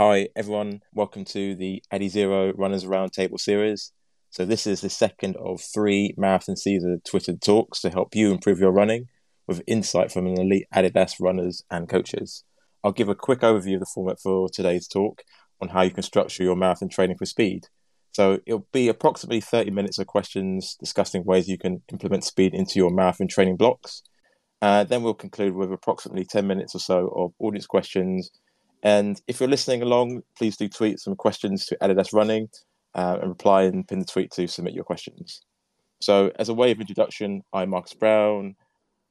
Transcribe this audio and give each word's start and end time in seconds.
Hi, 0.00 0.28
everyone. 0.36 0.82
Welcome 0.94 1.24
to 1.24 1.56
the 1.56 1.82
Adizero 1.92 2.52
Runners 2.56 2.84
Roundtable 2.84 3.40
series. 3.40 3.90
So, 4.30 4.44
this 4.44 4.64
is 4.64 4.80
the 4.80 4.88
second 4.88 5.36
of 5.38 5.60
three 5.60 6.14
Marathon 6.16 6.56
Season 6.56 7.00
Twitter 7.04 7.34
talks 7.34 7.80
to 7.80 7.90
help 7.90 8.14
you 8.14 8.30
improve 8.30 8.60
your 8.60 8.70
running 8.70 9.06
with 9.48 9.60
insight 9.66 10.12
from 10.12 10.28
an 10.28 10.40
elite 10.40 10.68
Adidas 10.72 11.14
runners 11.18 11.64
and 11.68 11.88
coaches. 11.88 12.44
I'll 12.84 12.92
give 12.92 13.08
a 13.08 13.16
quick 13.16 13.40
overview 13.40 13.74
of 13.74 13.80
the 13.80 13.90
format 13.92 14.20
for 14.20 14.48
today's 14.48 14.86
talk 14.86 15.22
on 15.60 15.70
how 15.70 15.82
you 15.82 15.90
can 15.90 16.04
structure 16.04 16.44
your 16.44 16.54
marathon 16.54 16.88
training 16.88 17.18
for 17.18 17.26
speed. 17.26 17.64
So, 18.12 18.38
it'll 18.46 18.68
be 18.72 18.86
approximately 18.86 19.40
30 19.40 19.72
minutes 19.72 19.98
of 19.98 20.06
questions 20.06 20.76
discussing 20.78 21.24
ways 21.24 21.48
you 21.48 21.58
can 21.58 21.82
implement 21.90 22.22
speed 22.22 22.54
into 22.54 22.78
your 22.78 22.92
marathon 22.92 23.26
training 23.26 23.56
blocks. 23.56 24.04
Uh, 24.62 24.84
then 24.84 25.02
we'll 25.02 25.14
conclude 25.14 25.54
with 25.54 25.72
approximately 25.72 26.24
10 26.24 26.46
minutes 26.46 26.76
or 26.76 26.78
so 26.78 27.08
of 27.16 27.32
audience 27.40 27.66
questions 27.66 28.30
and 28.82 29.20
if 29.26 29.40
you're 29.40 29.48
listening 29.48 29.82
along, 29.82 30.22
please 30.36 30.56
do 30.56 30.68
tweet 30.68 31.00
some 31.00 31.16
questions 31.16 31.66
to 31.66 31.76
Adidas 31.82 32.12
Running 32.12 32.48
uh, 32.94 33.18
and 33.20 33.28
reply 33.28 33.62
and 33.62 33.86
pin 33.86 33.98
the 33.98 34.04
tweet 34.04 34.30
to 34.32 34.46
submit 34.46 34.74
your 34.74 34.84
questions. 34.84 35.42
So, 36.00 36.30
as 36.36 36.48
a 36.48 36.54
way 36.54 36.70
of 36.70 36.80
introduction, 36.80 37.42
I'm 37.52 37.70
Marcus 37.70 37.94
Brown, 37.94 38.54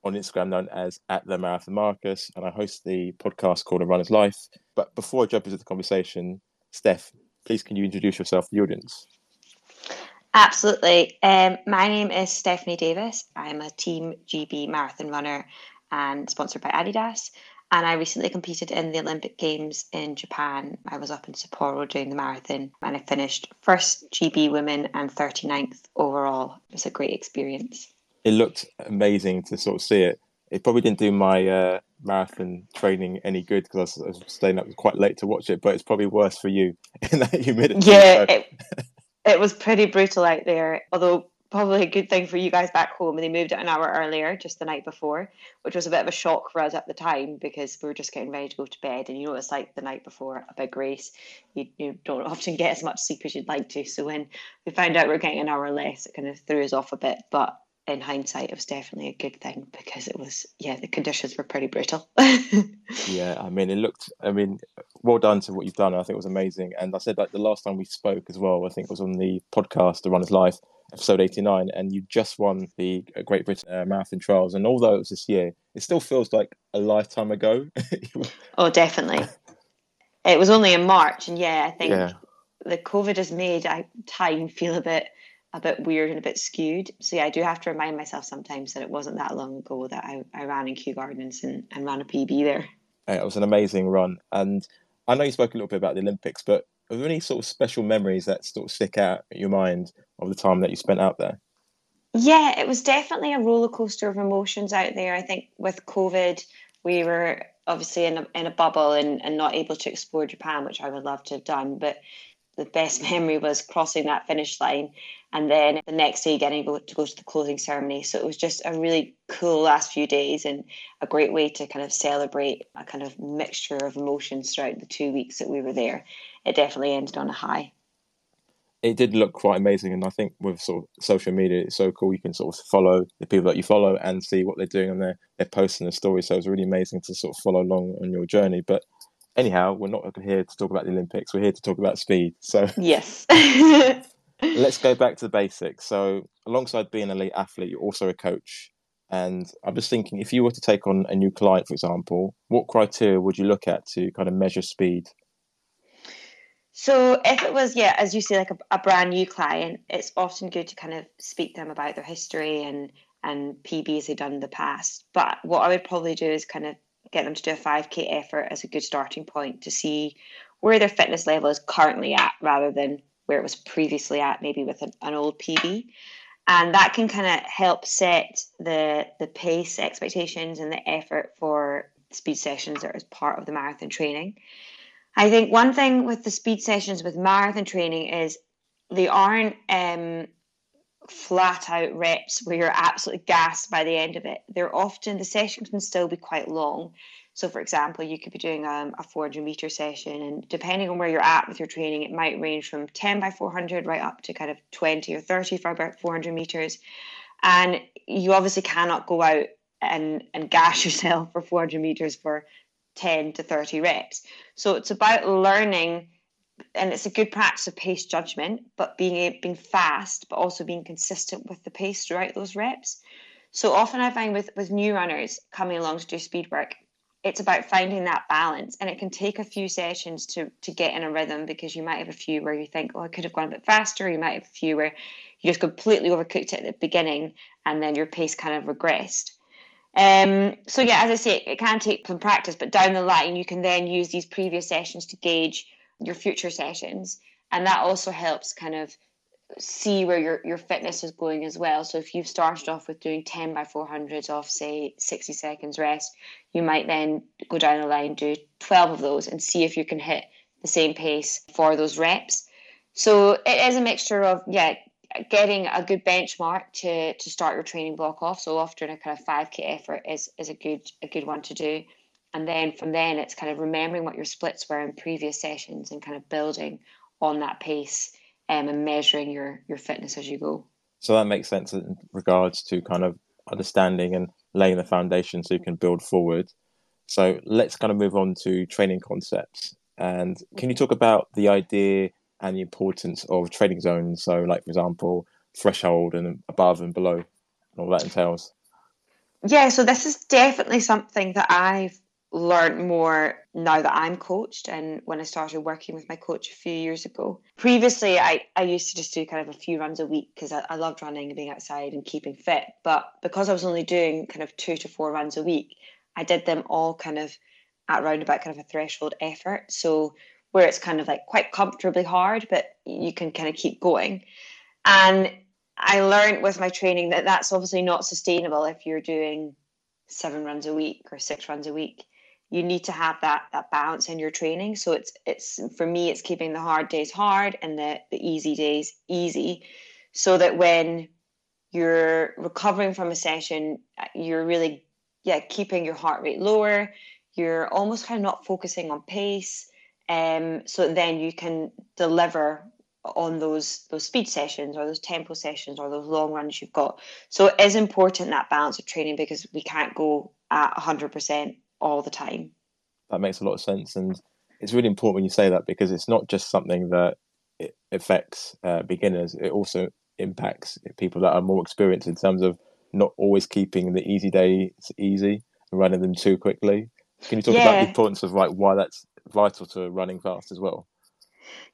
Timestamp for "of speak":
160.94-161.56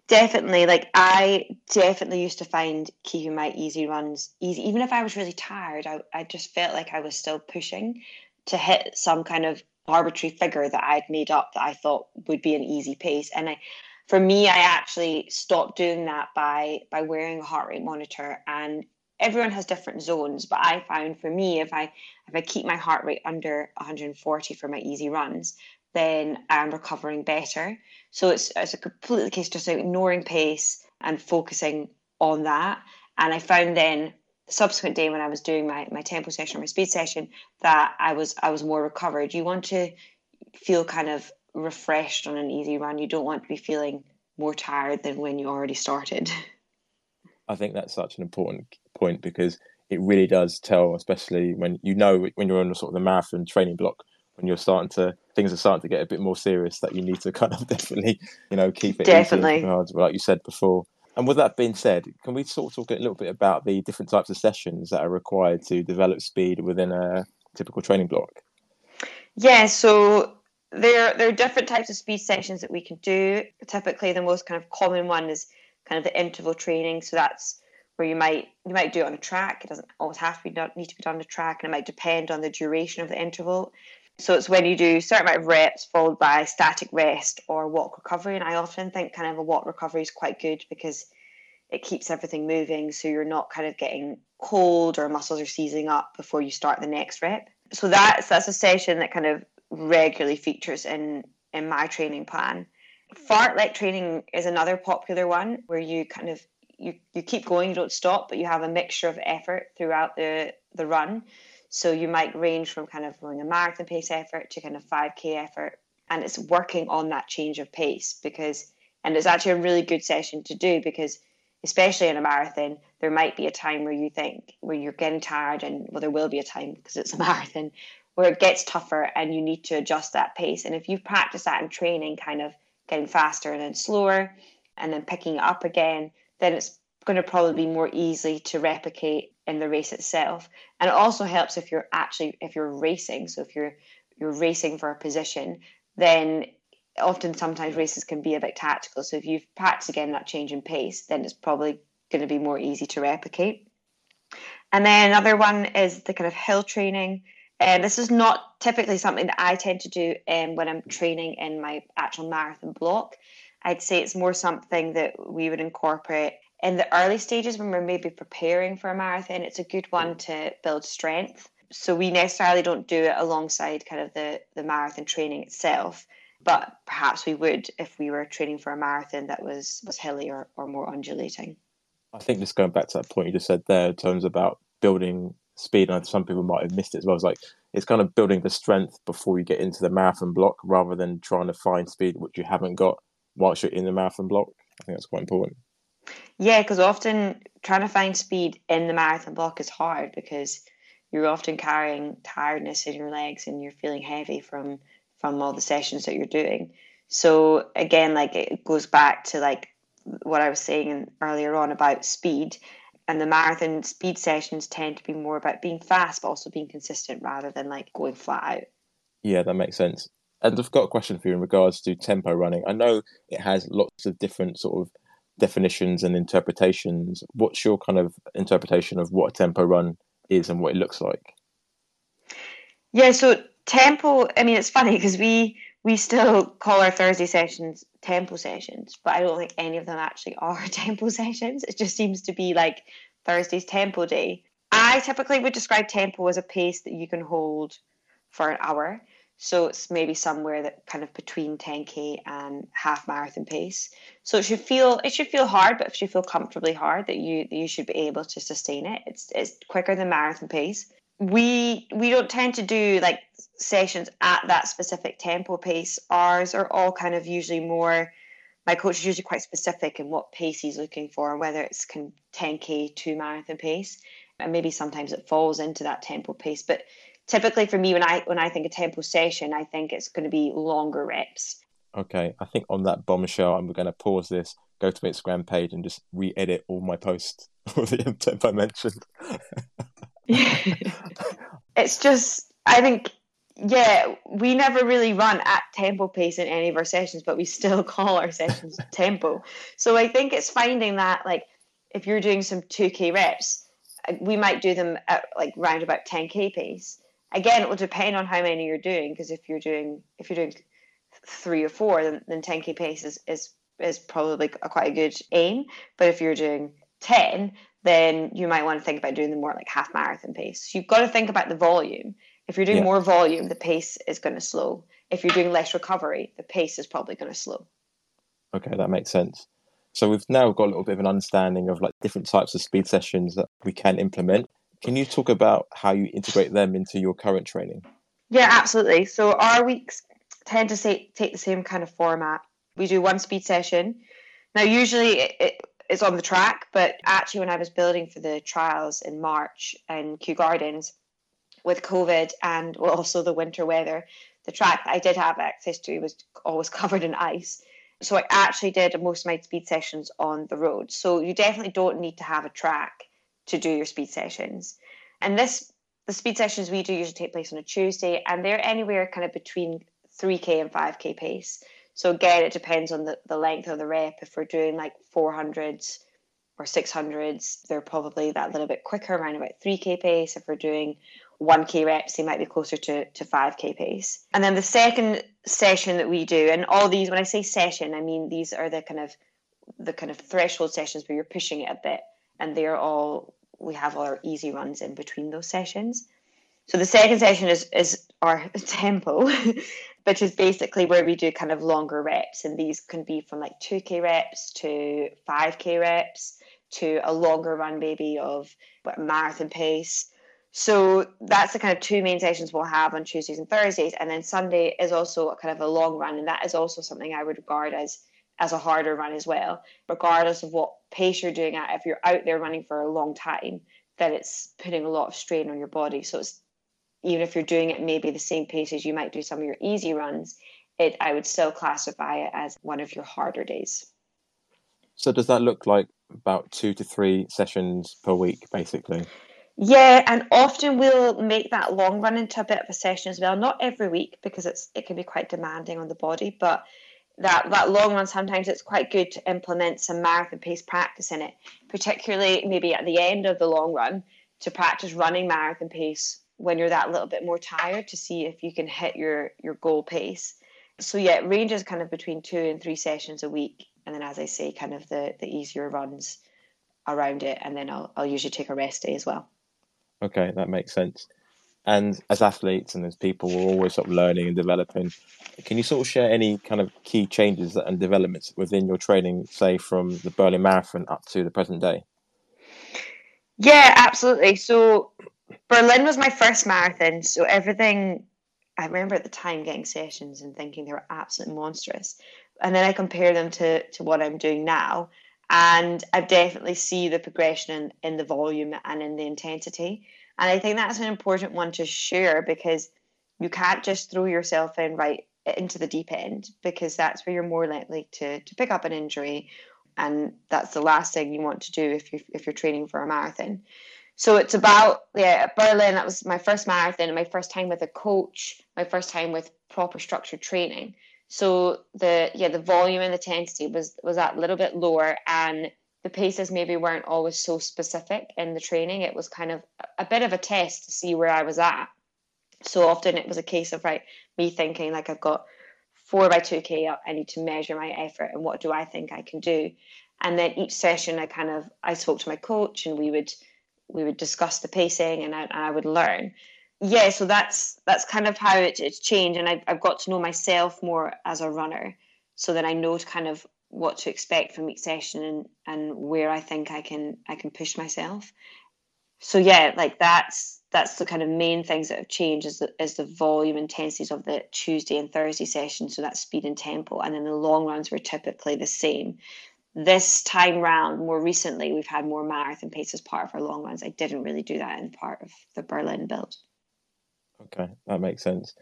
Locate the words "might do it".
78.74-79.06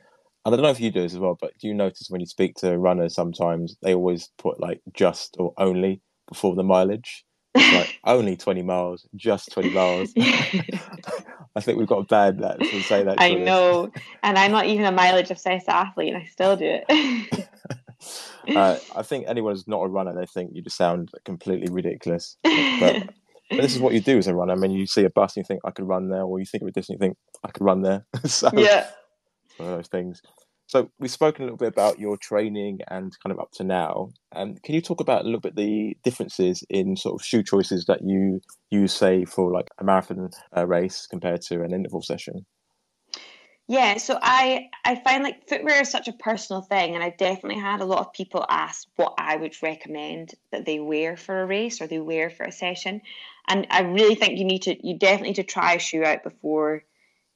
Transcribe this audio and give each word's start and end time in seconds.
I 0.44 0.50
don't 0.50 0.62
know 0.62 0.70
if 0.70 0.80
you 0.80 0.92
do 0.92 1.02
this 1.02 1.14
as 1.14 1.20
well, 1.20 1.38
but 1.40 1.58
do 1.60 1.68
you 1.68 1.74
notice 1.74 2.08
when 2.10 2.22
you 2.22 2.28
speak 2.28 2.56
to 2.58 2.78
runners 2.78 3.14
sometimes 3.14 3.78
they 3.82 3.94
always 3.94 4.30
put 4.38 4.60
like 4.60 4.82
just 4.94 5.36
or 5.38 5.54
only 5.58 6.02
before 6.28 6.56
the 6.56 6.64
mileage? 6.64 7.26
It's 7.54 7.76
like 7.76 8.00
only 8.06 8.36
20 8.38 8.64
miles, 8.64 9.08
just 9.16 9.52
20 9.52 9.70
miles. 9.70 10.14
I 10.18 11.60
think 11.60 11.78
we've 11.78 11.88
got 11.88 12.00
a 12.00 12.06
bad 12.06 12.40
that 12.40 12.60
to 12.60 12.82
say 12.84 13.04
that. 13.04 13.22
I 13.22 13.34
know. 13.34 13.92
And 14.24 14.38
I'm 14.38 14.52
not 14.52 14.66
even 14.66 14.86
a 14.86 14.92
mileage 14.92 15.30
obsessed 15.30 15.70
athlete 15.70 16.14
and 16.14 16.24
I 16.24 16.26
still 16.26 16.56
do 16.56 16.80
it. 16.88 17.48
uh, 18.56 18.78
I 18.96 19.04
think 19.04 19.26
anyone 19.28 19.54
who's 19.54 19.68
not 19.68 19.84
a 19.84 19.88
runner, 19.88 20.14
they 20.16 20.26
think 20.26 20.52
you 20.54 20.64
just 20.64 20.78
sound 20.78 21.12
completely 21.26 21.72
ridiculous. 21.72 22.38
But, 22.44 23.04
but, 23.50 23.62
this 23.62 23.76
is 23.76 23.82
what 23.82 23.94
you 23.94 24.00
do 24.00 24.18
as 24.18 24.28
a 24.28 24.34
runner. 24.34 24.54
I 24.54 24.56
mean, 24.56 24.72
you 24.72 24.88
see 24.88 25.04
a 25.04 25.10
bus 25.10 25.36
and 25.36 25.44
you 25.44 25.46
think 25.46 25.62
I 25.66 25.72
could 25.72 25.88
run 25.88 26.10
there, 26.10 26.24
or 26.24 26.40
you 26.40 26.46
think 26.46 26.64
of 26.64 26.70
a 26.70 26.72
distance, 26.72 26.96
you 26.96 27.06
think 27.06 27.18
I 27.44 27.52
could 27.52 27.64
run 27.64 27.82
there. 27.82 28.06
so, 28.26 28.50
yeah, 28.54 28.88
one 29.62 29.72
of 29.72 29.78
those 29.78 29.88
things. 29.88 30.22
So 30.68 30.90
we've 31.00 31.12
spoken 31.12 31.42
a 31.42 31.46
little 31.48 31.58
bit 31.58 31.68
about 31.68 32.00
your 32.00 32.16
training 32.16 32.80
and 32.88 33.14
kind 33.22 33.34
of 33.34 33.40
up 33.42 33.52
to 33.56 33.64
now. 33.66 34.12
Um, 34.34 34.56
can 34.64 34.74
you 34.74 34.82
talk 34.82 35.02
about 35.02 35.24
a 35.24 35.26
little 35.26 35.42
bit 35.42 35.58
the 35.58 35.98
differences 36.02 36.64
in 36.70 36.96
sort 36.96 37.20
of 37.20 37.26
shoe 37.26 37.44
choices 37.44 37.86
that 37.88 38.06
you 38.06 38.40
use, 38.70 38.94
say, 38.94 39.26
for 39.26 39.52
like 39.52 39.68
a 39.80 39.84
marathon 39.84 40.30
uh, 40.56 40.66
race 40.66 41.08
compared 41.08 41.42
to 41.42 41.62
an 41.64 41.74
interval 41.74 42.02
session? 42.02 42.46
Yeah, 43.68 43.98
so 43.98 44.18
I 44.22 44.70
I 44.86 44.96
find 44.96 45.24
like 45.24 45.48
footwear 45.48 45.82
is 45.82 45.90
such 45.90 46.08
a 46.08 46.14
personal 46.14 46.62
thing, 46.62 46.96
and 46.96 47.04
I 47.04 47.10
definitely 47.10 47.62
had 47.62 47.82
a 47.82 47.86
lot 47.86 48.00
of 48.00 48.14
people 48.14 48.46
ask 48.50 48.88
what 48.96 49.14
I 49.18 49.36
would 49.36 49.56
recommend 49.62 50.34
that 50.52 50.66
they 50.66 50.80
wear 50.80 51.16
for 51.16 51.42
a 51.42 51.46
race 51.46 51.82
or 51.82 51.88
they 51.88 52.00
wear 52.00 52.30
for 52.30 52.44
a 52.44 52.52
session, 52.52 53.02
and 53.48 53.68
I 53.70 53.82
really 53.82 54.16
think 54.16 54.40
you 54.40 54.46
need 54.46 54.64
to 54.64 54.88
you 54.88 54.98
definitely 54.98 55.30
need 55.30 55.36
to 55.36 55.44
try 55.44 55.74
a 55.74 55.80
shoe 55.80 56.04
out 56.04 56.24
before 56.24 56.84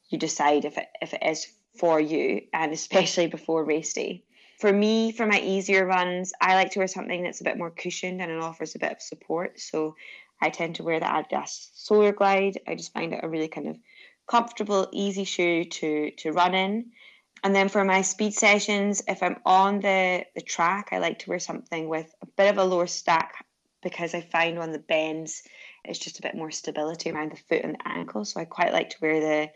you 0.10 0.18
decide 0.18 0.66
if 0.66 0.78
it 0.78 0.88
if 1.02 1.14
it 1.14 1.22
is 1.22 1.48
for 1.78 2.00
you, 2.00 2.42
and 2.54 2.74
especially 2.74 3.28
before 3.28 3.64
race 3.64 3.94
day. 3.94 4.24
For 4.60 4.72
me, 4.72 5.12
for 5.12 5.26
my 5.26 5.40
easier 5.40 5.86
runs, 5.86 6.32
I 6.40 6.56
like 6.56 6.72
to 6.72 6.80
wear 6.80 6.88
something 6.88 7.24
that's 7.24 7.42
a 7.42 7.44
bit 7.44 7.58
more 7.58 7.72
cushioned 7.72 8.22
and 8.22 8.32
it 8.32 8.42
offers 8.42 8.74
a 8.74 8.80
bit 8.80 8.94
of 8.94 9.02
support. 9.02 9.60
So 9.60 9.96
I 10.42 10.50
tend 10.50 10.76
to 10.76 10.84
wear 10.84 11.00
the 11.00 11.06
Adidas 11.06 11.70
Solar 11.74 12.14
Glide. 12.14 12.60
I 12.66 12.76
just 12.76 12.94
find 12.94 13.14
it 13.14 13.20
a 13.22 13.28
really 13.28 13.50
kind 13.50 13.68
of 13.68 13.78
comfortable, 14.28 14.88
easy 14.92 15.26
shoe 15.26 15.66
to 15.66 16.12
to 16.12 16.32
run 16.32 16.56
in. 16.56 16.92
And 17.44 17.54
then 17.54 17.70
for 17.70 17.84
my 17.84 18.02
speed 18.02 18.34
sessions, 18.34 19.04
if 19.08 19.22
I'm 19.22 19.38
on 19.46 19.82
the, 19.82 20.26
the 20.36 20.42
track, 20.42 20.90
I 20.92 20.98
like 21.00 21.20
to 21.20 21.30
wear 21.30 21.40
something 21.40 21.90
with 21.90 22.12
a 22.22 22.26
bit 22.26 22.50
of 22.50 22.58
a 22.58 22.64
lower 22.64 22.88
stack 22.88 23.46
because 23.84 24.16
I 24.16 24.22
find 24.22 24.58
on 24.58 24.72
the 24.72 24.80
bends 24.80 25.44
it's 25.88 26.00
just 26.00 26.20
a 26.20 26.22
bit 26.22 26.36
more 26.36 26.52
stability 26.52 27.12
around 27.12 27.32
the 27.32 27.38
foot 27.38 27.64
and 27.64 27.76
the 27.76 27.88
ankle. 27.88 28.26
So 28.26 28.40
I 28.40 28.46
quite 28.46 28.74
like 28.74 28.92
to 28.92 28.98
wear 29.02 29.20
the 29.20 29.52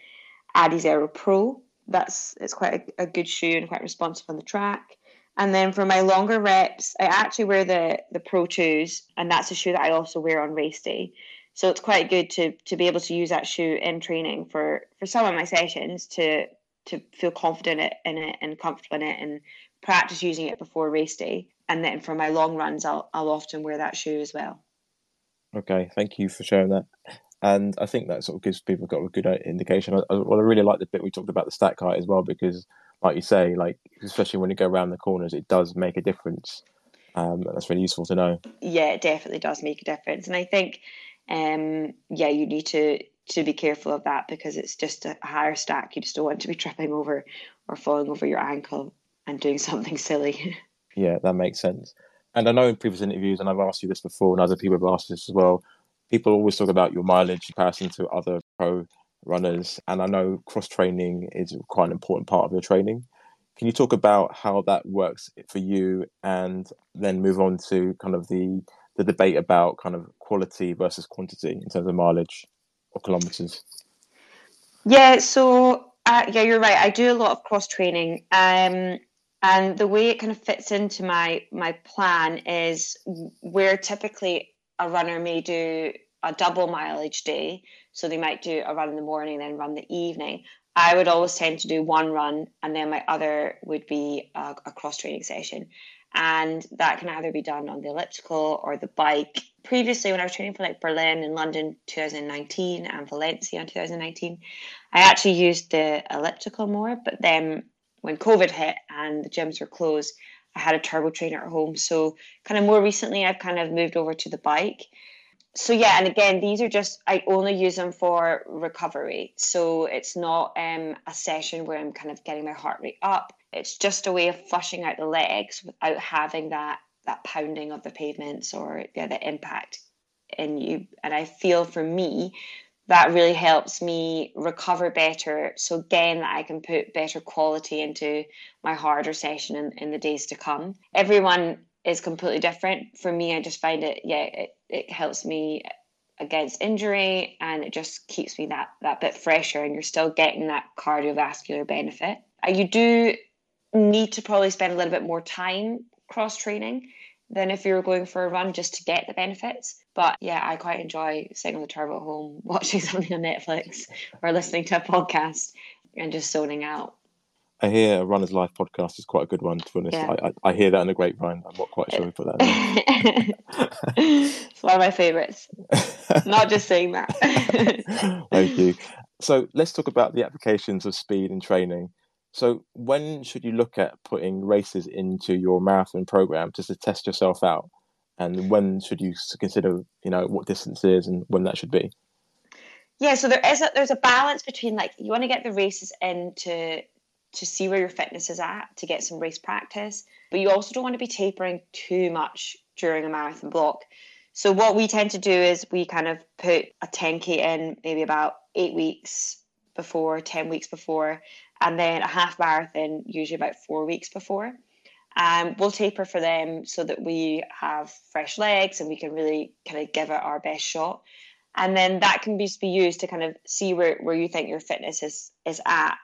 Adizero 0.55 1.11
Pro. 1.11 1.61
That's 1.89 2.35
it's 2.39 2.53
quite 2.53 2.93
a, 2.97 3.03
a 3.03 3.07
good 3.07 3.27
shoe 3.27 3.57
and 3.57 3.67
quite 3.67 3.81
responsive 3.81 4.25
on 4.29 4.35
the 4.35 4.43
track. 4.43 4.97
And 5.37 5.53
then 5.55 5.71
for 5.71 5.85
my 5.85 6.01
longer 6.01 6.39
reps, 6.39 6.95
I 6.99 7.05
actually 7.05 7.45
wear 7.45 7.65
the 7.65 7.99
the 8.11 8.19
Pro 8.19 8.45
2s, 8.45 9.03
and 9.17 9.31
that's 9.31 9.51
a 9.51 9.55
shoe 9.55 9.71
that 9.71 9.81
I 9.81 9.91
also 9.91 10.19
wear 10.19 10.41
on 10.41 10.53
race 10.53 10.81
day. 10.81 11.13
So 11.53 11.69
it's 11.69 11.81
quite 11.81 12.09
good 12.09 12.29
to 12.31 12.53
to 12.65 12.77
be 12.77 12.87
able 12.87 12.99
to 13.01 13.13
use 13.13 13.29
that 13.29 13.47
shoe 13.47 13.77
in 13.81 13.99
training 13.99 14.45
for 14.45 14.83
for 14.99 15.05
some 15.05 15.25
of 15.25 15.35
my 15.35 15.45
sessions 15.45 16.07
to 16.07 16.47
to 16.85 17.01
feel 17.13 17.31
confident 17.31 17.93
in 18.05 18.17
it 18.17 18.35
and 18.41 18.57
comfortable 18.59 18.97
in 18.97 19.03
it 19.03 19.17
and 19.19 19.41
practice 19.81 20.23
using 20.23 20.47
it 20.47 20.59
before 20.59 20.89
race 20.89 21.15
day. 21.15 21.47
And 21.67 21.83
then 21.83 22.01
for 22.01 22.15
my 22.15 22.29
long 22.29 22.55
runs, 22.55 22.85
I'll 22.85 23.09
I'll 23.13 23.29
often 23.29 23.63
wear 23.63 23.77
that 23.77 23.95
shoe 23.95 24.19
as 24.19 24.33
well. 24.33 24.63
Okay, 25.55 25.89
thank 25.95 26.19
you 26.19 26.29
for 26.29 26.43
sharing 26.43 26.69
that. 26.69 26.85
And 27.41 27.73
I 27.77 27.85
think 27.85 28.07
that 28.07 28.23
sort 28.23 28.35
of 28.37 28.41
gives 28.41 28.59
people 28.59 28.85
got 28.85 29.03
a 29.03 29.09
good 29.09 29.25
uh, 29.25 29.37
indication. 29.45 29.93
I, 29.93 30.01
well, 30.09 30.39
I 30.39 30.43
really 30.43 30.61
like 30.61 30.79
the 30.79 30.85
bit 30.85 31.03
we 31.03 31.11
talked 31.11 31.29
about 31.29 31.45
the 31.45 31.51
stack 31.51 31.79
height 31.79 31.97
as 31.97 32.05
well 32.05 32.21
because, 32.21 32.65
like 33.01 33.15
you 33.15 33.21
say, 33.21 33.55
like 33.55 33.77
especially 34.03 34.39
when 34.39 34.49
you 34.49 34.55
go 34.55 34.67
around 34.67 34.89
the 34.89 34.97
corners, 34.97 35.33
it 35.33 35.47
does 35.47 35.75
make 35.75 35.95
a 35.95 36.01
difference. 36.01 36.63
Um, 37.15 37.41
that's 37.41 37.69
really 37.69 37.81
useful 37.81 38.05
to 38.05 38.15
know. 38.15 38.39
Yeah, 38.61 38.91
it 38.91 39.01
definitely 39.01 39.39
does 39.39 39.63
make 39.63 39.81
a 39.81 39.85
difference, 39.85 40.27
and 40.27 40.35
I 40.35 40.43
think 40.43 40.81
um, 41.29 41.93
yeah, 42.09 42.29
you 42.29 42.45
need 42.45 42.65
to 42.67 42.99
to 43.29 43.43
be 43.43 43.53
careful 43.53 43.93
of 43.93 44.03
that 44.05 44.27
because 44.27 44.57
it's 44.57 44.75
just 44.75 45.05
a 45.05 45.15
higher 45.21 45.55
stack. 45.55 45.95
You 45.95 46.01
just 46.01 46.15
don't 46.15 46.25
want 46.25 46.41
to 46.41 46.47
be 46.47 46.55
tripping 46.55 46.91
over 46.91 47.23
or 47.67 47.75
falling 47.75 48.09
over 48.09 48.25
your 48.25 48.39
ankle 48.39 48.93
and 49.27 49.39
doing 49.39 49.57
something 49.59 49.97
silly. 49.97 50.57
yeah, 50.95 51.19
that 51.23 51.33
makes 51.33 51.61
sense. 51.61 51.93
And 52.35 52.47
I 52.47 52.51
know 52.51 52.67
in 52.67 52.75
previous 52.75 53.01
interviews, 53.01 53.39
and 53.39 53.49
I've 53.49 53.59
asked 53.59 53.81
you 53.81 53.89
this 53.89 54.01
before, 54.01 54.33
and 54.33 54.41
other 54.41 54.55
people 54.55 54.77
have 54.77 54.93
asked 54.93 55.09
this 55.09 55.29
as 55.29 55.33
well. 55.33 55.63
People 56.09 56.33
always 56.33 56.55
talk 56.55 56.69
about 56.69 56.93
your 56.93 57.03
mileage 57.03 57.49
in 57.49 57.53
comparison 57.53 57.89
to 57.89 58.07
other 58.07 58.39
pro 58.57 58.85
runners, 59.25 59.79
and 59.87 60.01
I 60.01 60.07
know 60.07 60.41
cross 60.45 60.67
training 60.67 61.29
is 61.33 61.55
quite 61.67 61.85
an 61.85 61.91
important 61.91 62.27
part 62.27 62.45
of 62.45 62.51
your 62.51 62.61
training. 62.61 63.05
Can 63.57 63.67
you 63.67 63.73
talk 63.73 63.93
about 63.93 64.35
how 64.35 64.63
that 64.67 64.85
works 64.85 65.29
for 65.49 65.59
you, 65.59 66.05
and 66.23 66.67
then 66.95 67.21
move 67.21 67.39
on 67.39 67.57
to 67.69 67.93
kind 68.01 68.15
of 68.15 68.27
the 68.27 68.61
the 68.95 69.03
debate 69.03 69.37
about 69.37 69.77
kind 69.77 69.95
of 69.95 70.07
quality 70.19 70.73
versus 70.73 71.05
quantity 71.05 71.51
in 71.51 71.69
terms 71.69 71.87
of 71.87 71.95
mileage 71.95 72.45
or 72.91 73.01
kilometers? 73.01 73.63
Yeah, 74.85 75.19
so 75.19 75.91
uh, 76.05 76.25
yeah, 76.31 76.41
you're 76.41 76.59
right. 76.59 76.77
I 76.77 76.89
do 76.89 77.11
a 77.11 77.13
lot 77.13 77.31
of 77.31 77.43
cross 77.43 77.67
training, 77.67 78.25
um, 78.31 78.97
and 79.41 79.77
the 79.77 79.87
way 79.87 80.09
it 80.09 80.19
kind 80.19 80.31
of 80.31 80.37
fits 80.37 80.71
into 80.71 81.03
my 81.03 81.43
my 81.51 81.73
plan 81.83 82.39
is 82.39 82.97
where 83.41 83.77
typically 83.77 84.49
a 84.79 84.89
runner 84.89 85.19
may 85.19 85.41
do 85.41 85.93
a 86.23 86.33
double 86.33 86.67
mileage 86.67 87.23
day, 87.23 87.63
so 87.91 88.07
they 88.07 88.17
might 88.17 88.41
do 88.41 88.63
a 88.65 88.73
run 88.73 88.89
in 88.89 88.95
the 88.95 89.01
morning, 89.01 89.39
then 89.39 89.57
run 89.57 89.75
the 89.75 89.85
evening. 89.89 90.43
I 90.75 90.95
would 90.95 91.07
always 91.07 91.35
tend 91.35 91.59
to 91.59 91.67
do 91.67 91.83
one 91.83 92.11
run, 92.11 92.47
and 92.63 92.75
then 92.75 92.89
my 92.89 93.03
other 93.07 93.57
would 93.63 93.85
be 93.87 94.31
a, 94.35 94.55
a 94.65 94.71
cross 94.71 94.97
training 94.97 95.23
session 95.23 95.67
and 96.13 96.65
that 96.71 96.99
can 96.99 97.09
either 97.09 97.31
be 97.31 97.41
done 97.41 97.69
on 97.69 97.81
the 97.81 97.89
elliptical 97.89 98.59
or 98.63 98.77
the 98.77 98.87
bike 98.87 99.41
previously 99.63 100.11
when 100.11 100.19
I 100.19 100.23
was 100.23 100.33
training 100.33 100.55
for 100.55 100.63
like 100.63 100.81
Berlin 100.81 101.23
and 101.23 101.35
London 101.35 101.75
2019 101.87 102.85
and 102.85 103.07
Valencia 103.07 103.61
in 103.61 103.67
2019, 103.67 104.39
I 104.91 104.99
actually 105.01 105.33
used 105.33 105.71
the 105.71 106.03
elliptical 106.09 106.67
more. 106.67 106.97
But 107.03 107.21
then 107.21 107.63
when 108.01 108.17
COVID 108.17 108.49
hit 108.49 108.75
and 108.89 109.23
the 109.23 109.29
gyms 109.29 109.59
were 109.59 109.67
closed, 109.67 110.13
I 110.59 110.61
had 110.61 110.75
a 110.75 110.79
turbo 110.79 111.09
trainer 111.09 111.41
at 111.41 111.49
home. 111.49 111.77
So 111.77 112.17
kind 112.43 112.59
of 112.59 112.65
more 112.65 112.83
recently, 112.83 113.25
I've 113.25 113.39
kind 113.39 113.59
of 113.59 113.71
moved 113.71 113.95
over 113.95 114.13
to 114.13 114.29
the 114.29 114.37
bike. 114.37 114.85
So 115.55 115.71
yeah, 115.73 115.97
and 115.97 116.05
again, 116.05 116.41
these 116.41 116.61
are 116.61 116.69
just 116.69 117.01
I 117.07 117.23
only 117.27 117.53
use 117.53 117.77
them 117.77 117.93
for 117.93 118.43
recovery. 118.45 119.33
So 119.37 119.85
it's 119.85 120.17
not 120.17 120.53
um, 120.57 120.95
a 121.07 121.13
session 121.13 121.65
where 121.65 121.79
I'm 121.79 121.93
kind 121.93 122.11
of 122.11 122.23
getting 122.23 122.45
my 122.45 122.51
heart 122.51 122.79
rate 122.81 122.97
up. 123.01 123.33
It's 123.53 123.77
just 123.77 124.05
a 124.05 124.11
way 124.11 124.27
of 124.27 124.47
flushing 124.49 124.83
out 124.83 124.97
the 124.97 125.05
legs 125.05 125.63
without 125.63 125.97
having 125.97 126.49
that 126.49 126.79
that 127.05 127.23
pounding 127.23 127.71
of 127.71 127.81
the 127.81 127.89
pavements 127.89 128.53
or 128.53 128.85
yeah, 128.95 129.07
the 129.07 129.27
impact 129.27 129.79
in 130.37 130.57
you. 130.57 130.87
And 131.03 131.13
I 131.13 131.23
feel 131.25 131.63
for 131.63 131.83
me, 131.83 132.33
that 132.89 133.13
really 133.13 133.33
helps 133.33 133.83
me 133.83 134.33
recover 134.35 134.89
better. 134.89 135.53
So 135.57 135.75
again, 135.75 136.23
I 136.23 136.41
can 136.41 136.61
put 136.61 136.93
better 136.93 137.21
quality 137.21 137.81
into 137.81 138.23
my 138.63 138.73
harder 138.73 139.13
session 139.13 139.55
in, 139.55 139.71
in 139.77 139.91
the 139.91 139.99
days 139.99 140.25
to 140.27 140.35
come. 140.35 140.73
Everyone 140.93 141.59
is 141.85 142.01
completely 142.01 142.39
different. 142.39 142.97
For 142.97 143.11
me, 143.11 143.35
I 143.35 143.41
just 143.41 143.61
find 143.61 143.83
it, 143.83 144.01
yeah, 144.03 144.23
it, 144.23 144.49
it 144.69 144.91
helps 144.91 145.23
me 145.23 145.61
against 146.19 146.61
injury 146.61 147.37
and 147.39 147.63
it 147.63 147.73
just 147.73 148.07
keeps 148.07 148.37
me 148.37 148.47
that 148.47 148.69
that 148.81 148.99
bit 148.99 149.15
fresher 149.15 149.63
and 149.63 149.73
you're 149.73 149.81
still 149.83 150.09
getting 150.09 150.47
that 150.47 150.65
cardiovascular 150.77 151.65
benefit. 151.65 152.17
Uh, 152.45 152.51
you 152.51 152.67
do 152.67 153.15
need 153.73 154.13
to 154.13 154.21
probably 154.23 154.49
spend 154.49 154.73
a 154.73 154.75
little 154.75 154.91
bit 154.91 155.03
more 155.03 155.21
time 155.21 155.85
cross 156.09 156.35
training 156.37 156.89
than 157.29 157.51
if 157.51 157.65
you 157.65 157.75
were 157.75 157.83
going 157.83 158.05
for 158.05 158.25
a 158.25 158.29
run 158.29 158.51
just 158.51 158.73
to 158.73 158.83
get 158.83 159.05
the 159.07 159.13
benefits. 159.13 159.79
But 159.99 160.15
yeah, 160.21 160.39
I 160.41 160.55
quite 160.55 160.79
enjoy 160.79 161.27
sitting 161.33 161.57
on 161.57 161.61
the 161.61 161.67
turbo 161.67 161.97
at 161.97 162.03
home, 162.03 162.39
watching 162.45 162.79
something 162.79 163.13
on 163.13 163.21
Netflix 163.21 163.89
or 164.23 164.31
listening 164.31 164.63
to 164.65 164.77
a 164.77 164.79
podcast 164.79 165.51
and 165.97 166.13
just 166.13 166.31
zoning 166.31 166.63
out. 166.63 166.95
I 167.59 167.67
hear 167.67 167.99
a 167.99 168.05
Runner's 168.05 168.31
Life 168.31 168.51
podcast 168.57 168.97
is 168.97 169.03
quite 169.03 169.23
a 169.23 169.25
good 169.25 169.41
one, 169.41 169.57
to 169.57 169.73
be 169.73 169.79
honest. 169.81 169.97
Yeah. 169.97 170.15
I, 170.23 170.27
I, 170.27 170.51
I, 170.51 170.53
hear 170.53 170.71
that 170.71 170.79
in 170.79 170.87
the 170.87 170.93
grapevine. 170.93 171.43
I'm 171.45 171.57
not 171.57 171.69
quite 171.71 171.91
sure 171.91 172.05
who 172.05 172.11
put 172.13 172.27
that 172.27 172.41
in. 172.41 173.33
it's 173.97 174.63
one 174.63 174.75
of 174.75 174.79
my 174.79 174.89
favourites. 174.89 175.49
not 176.25 176.47
just 176.47 176.69
saying 176.69 176.93
that. 176.93 177.13
Thank 178.31 178.57
you. 178.57 178.75
So 179.19 179.49
let's 179.53 179.73
talk 179.73 179.89
about 179.89 180.15
the 180.15 180.23
applications 180.23 180.85
of 180.85 180.95
speed 180.95 181.29
and 181.29 181.41
training. 181.41 181.89
So 182.31 182.63
when 182.71 183.23
should 183.23 183.43
you 183.43 183.51
look 183.51 183.77
at 183.77 184.01
putting 184.05 184.45
races 184.45 184.87
into 184.87 185.35
your 185.35 185.59
marathon 185.59 186.05
program 186.05 186.51
just 186.55 186.69
to 186.69 186.77
test 186.77 187.05
yourself 187.05 187.43
out? 187.43 187.69
And 188.19 188.49
when 188.49 188.81
should 188.81 188.99
you 188.99 189.13
consider, 189.39 189.81
you 190.03 190.11
know, 190.11 190.27
what 190.27 190.45
distance 190.45 190.83
is 190.83 191.07
and 191.07 191.23
when 191.29 191.43
that 191.43 191.57
should 191.57 191.71
be? 191.71 191.91
Yeah, 192.99 193.15
so 193.15 193.29
there 193.29 193.41
is 193.45 193.61
a, 193.61 193.71
there's 193.73 193.91
a 193.91 193.95
balance 193.95 194.43
between 194.43 194.75
like 194.75 194.91
you 194.97 195.09
want 195.09 195.23
to 195.23 195.29
get 195.29 195.43
the 195.43 195.53
races 195.53 195.93
in 196.01 196.33
to 196.37 196.81
to 197.31 197.45
see 197.45 197.69
where 197.69 197.79
your 197.79 197.89
fitness 197.89 198.29
is 198.29 198.39
at 198.39 198.75
to 198.77 198.87
get 198.87 199.03
some 199.03 199.19
race 199.19 199.37
practice, 199.37 200.03
but 200.31 200.39
you 200.39 200.49
also 200.49 200.73
don't 200.73 200.83
want 200.83 200.95
to 200.95 200.99
be 200.99 201.07
tapering 201.07 201.61
too 201.71 202.09
much 202.11 202.57
during 202.75 203.05
a 203.05 203.09
marathon 203.09 203.51
block. 203.51 203.83
So 204.33 204.51
what 204.51 204.75
we 204.75 204.87
tend 204.87 205.11
to 205.11 205.17
do 205.17 205.31
is 205.31 205.65
we 205.71 205.85
kind 205.85 206.07
of 206.07 206.17
put 206.37 206.65
a 206.81 206.87
10k 206.87 207.27
in 207.37 207.77
maybe 207.83 208.01
about 208.01 208.35
eight 208.55 208.73
weeks 208.73 209.37
before, 209.75 210.21
10 210.21 210.49
weeks 210.49 210.67
before, 210.67 211.21
and 211.61 211.79
then 211.79 212.01
a 212.01 212.07
half 212.07 212.39
marathon 212.39 213.03
usually 213.05 213.35
about 213.35 213.55
four 213.55 213.85
weeks 213.85 214.09
before. 214.09 214.53
Um, 215.19 215.55
we'll 215.59 215.69
taper 215.69 216.05
for 216.05 216.21
them 216.21 216.65
so 216.65 216.85
that 216.85 217.01
we 217.01 217.43
have 217.59 217.91
fresh 218.13 218.37
legs 218.37 218.79
and 218.79 218.87
we 218.87 218.95
can 218.95 219.11
really 219.11 219.51
kind 219.67 219.81
of 219.83 219.91
give 219.91 220.09
it 220.09 220.13
our 220.13 220.39
best 220.39 220.63
shot. 220.63 221.01
And 221.53 221.75
then 221.75 221.99
that 221.99 222.21
can 222.21 222.37
be, 222.37 222.49
be 222.61 222.69
used 222.69 223.01
to 223.01 223.07
kind 223.07 223.23
of 223.23 223.35
see 223.45 223.73
where, 223.73 223.97
where 224.01 224.15
you 224.15 224.29
think 224.29 224.47
your 224.47 224.61
fitness 224.61 225.03
is 225.03 225.31
is 225.45 225.59
at. 225.65 225.97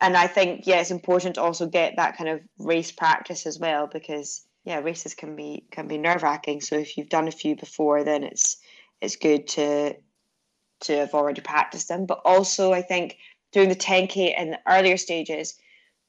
And 0.00 0.16
I 0.16 0.28
think 0.28 0.66
yeah, 0.66 0.80
it's 0.80 0.90
important 0.90 1.34
to 1.34 1.42
also 1.42 1.66
get 1.66 1.96
that 1.96 2.16
kind 2.16 2.30
of 2.30 2.40
race 2.58 2.90
practice 2.90 3.46
as 3.46 3.58
well 3.58 3.86
because 3.86 4.46
yeah, 4.64 4.78
races 4.78 5.14
can 5.14 5.36
be 5.36 5.66
can 5.70 5.86
be 5.86 5.98
nerve 5.98 6.22
wracking. 6.22 6.62
So 6.62 6.76
if 6.76 6.96
you've 6.96 7.10
done 7.10 7.28
a 7.28 7.32
few 7.32 7.56
before, 7.56 8.02
then 8.02 8.24
it's 8.24 8.56
it's 9.02 9.16
good 9.16 9.46
to 9.48 9.94
to 10.80 10.96
have 10.96 11.12
already 11.12 11.42
practiced 11.42 11.88
them. 11.88 12.06
But 12.06 12.22
also, 12.24 12.72
I 12.72 12.80
think 12.80 13.18
doing 13.52 13.68
the 13.68 13.76
10K 13.76 14.38
in 14.38 14.52
the 14.52 14.60
earlier 14.66 14.96
stages 14.96 15.54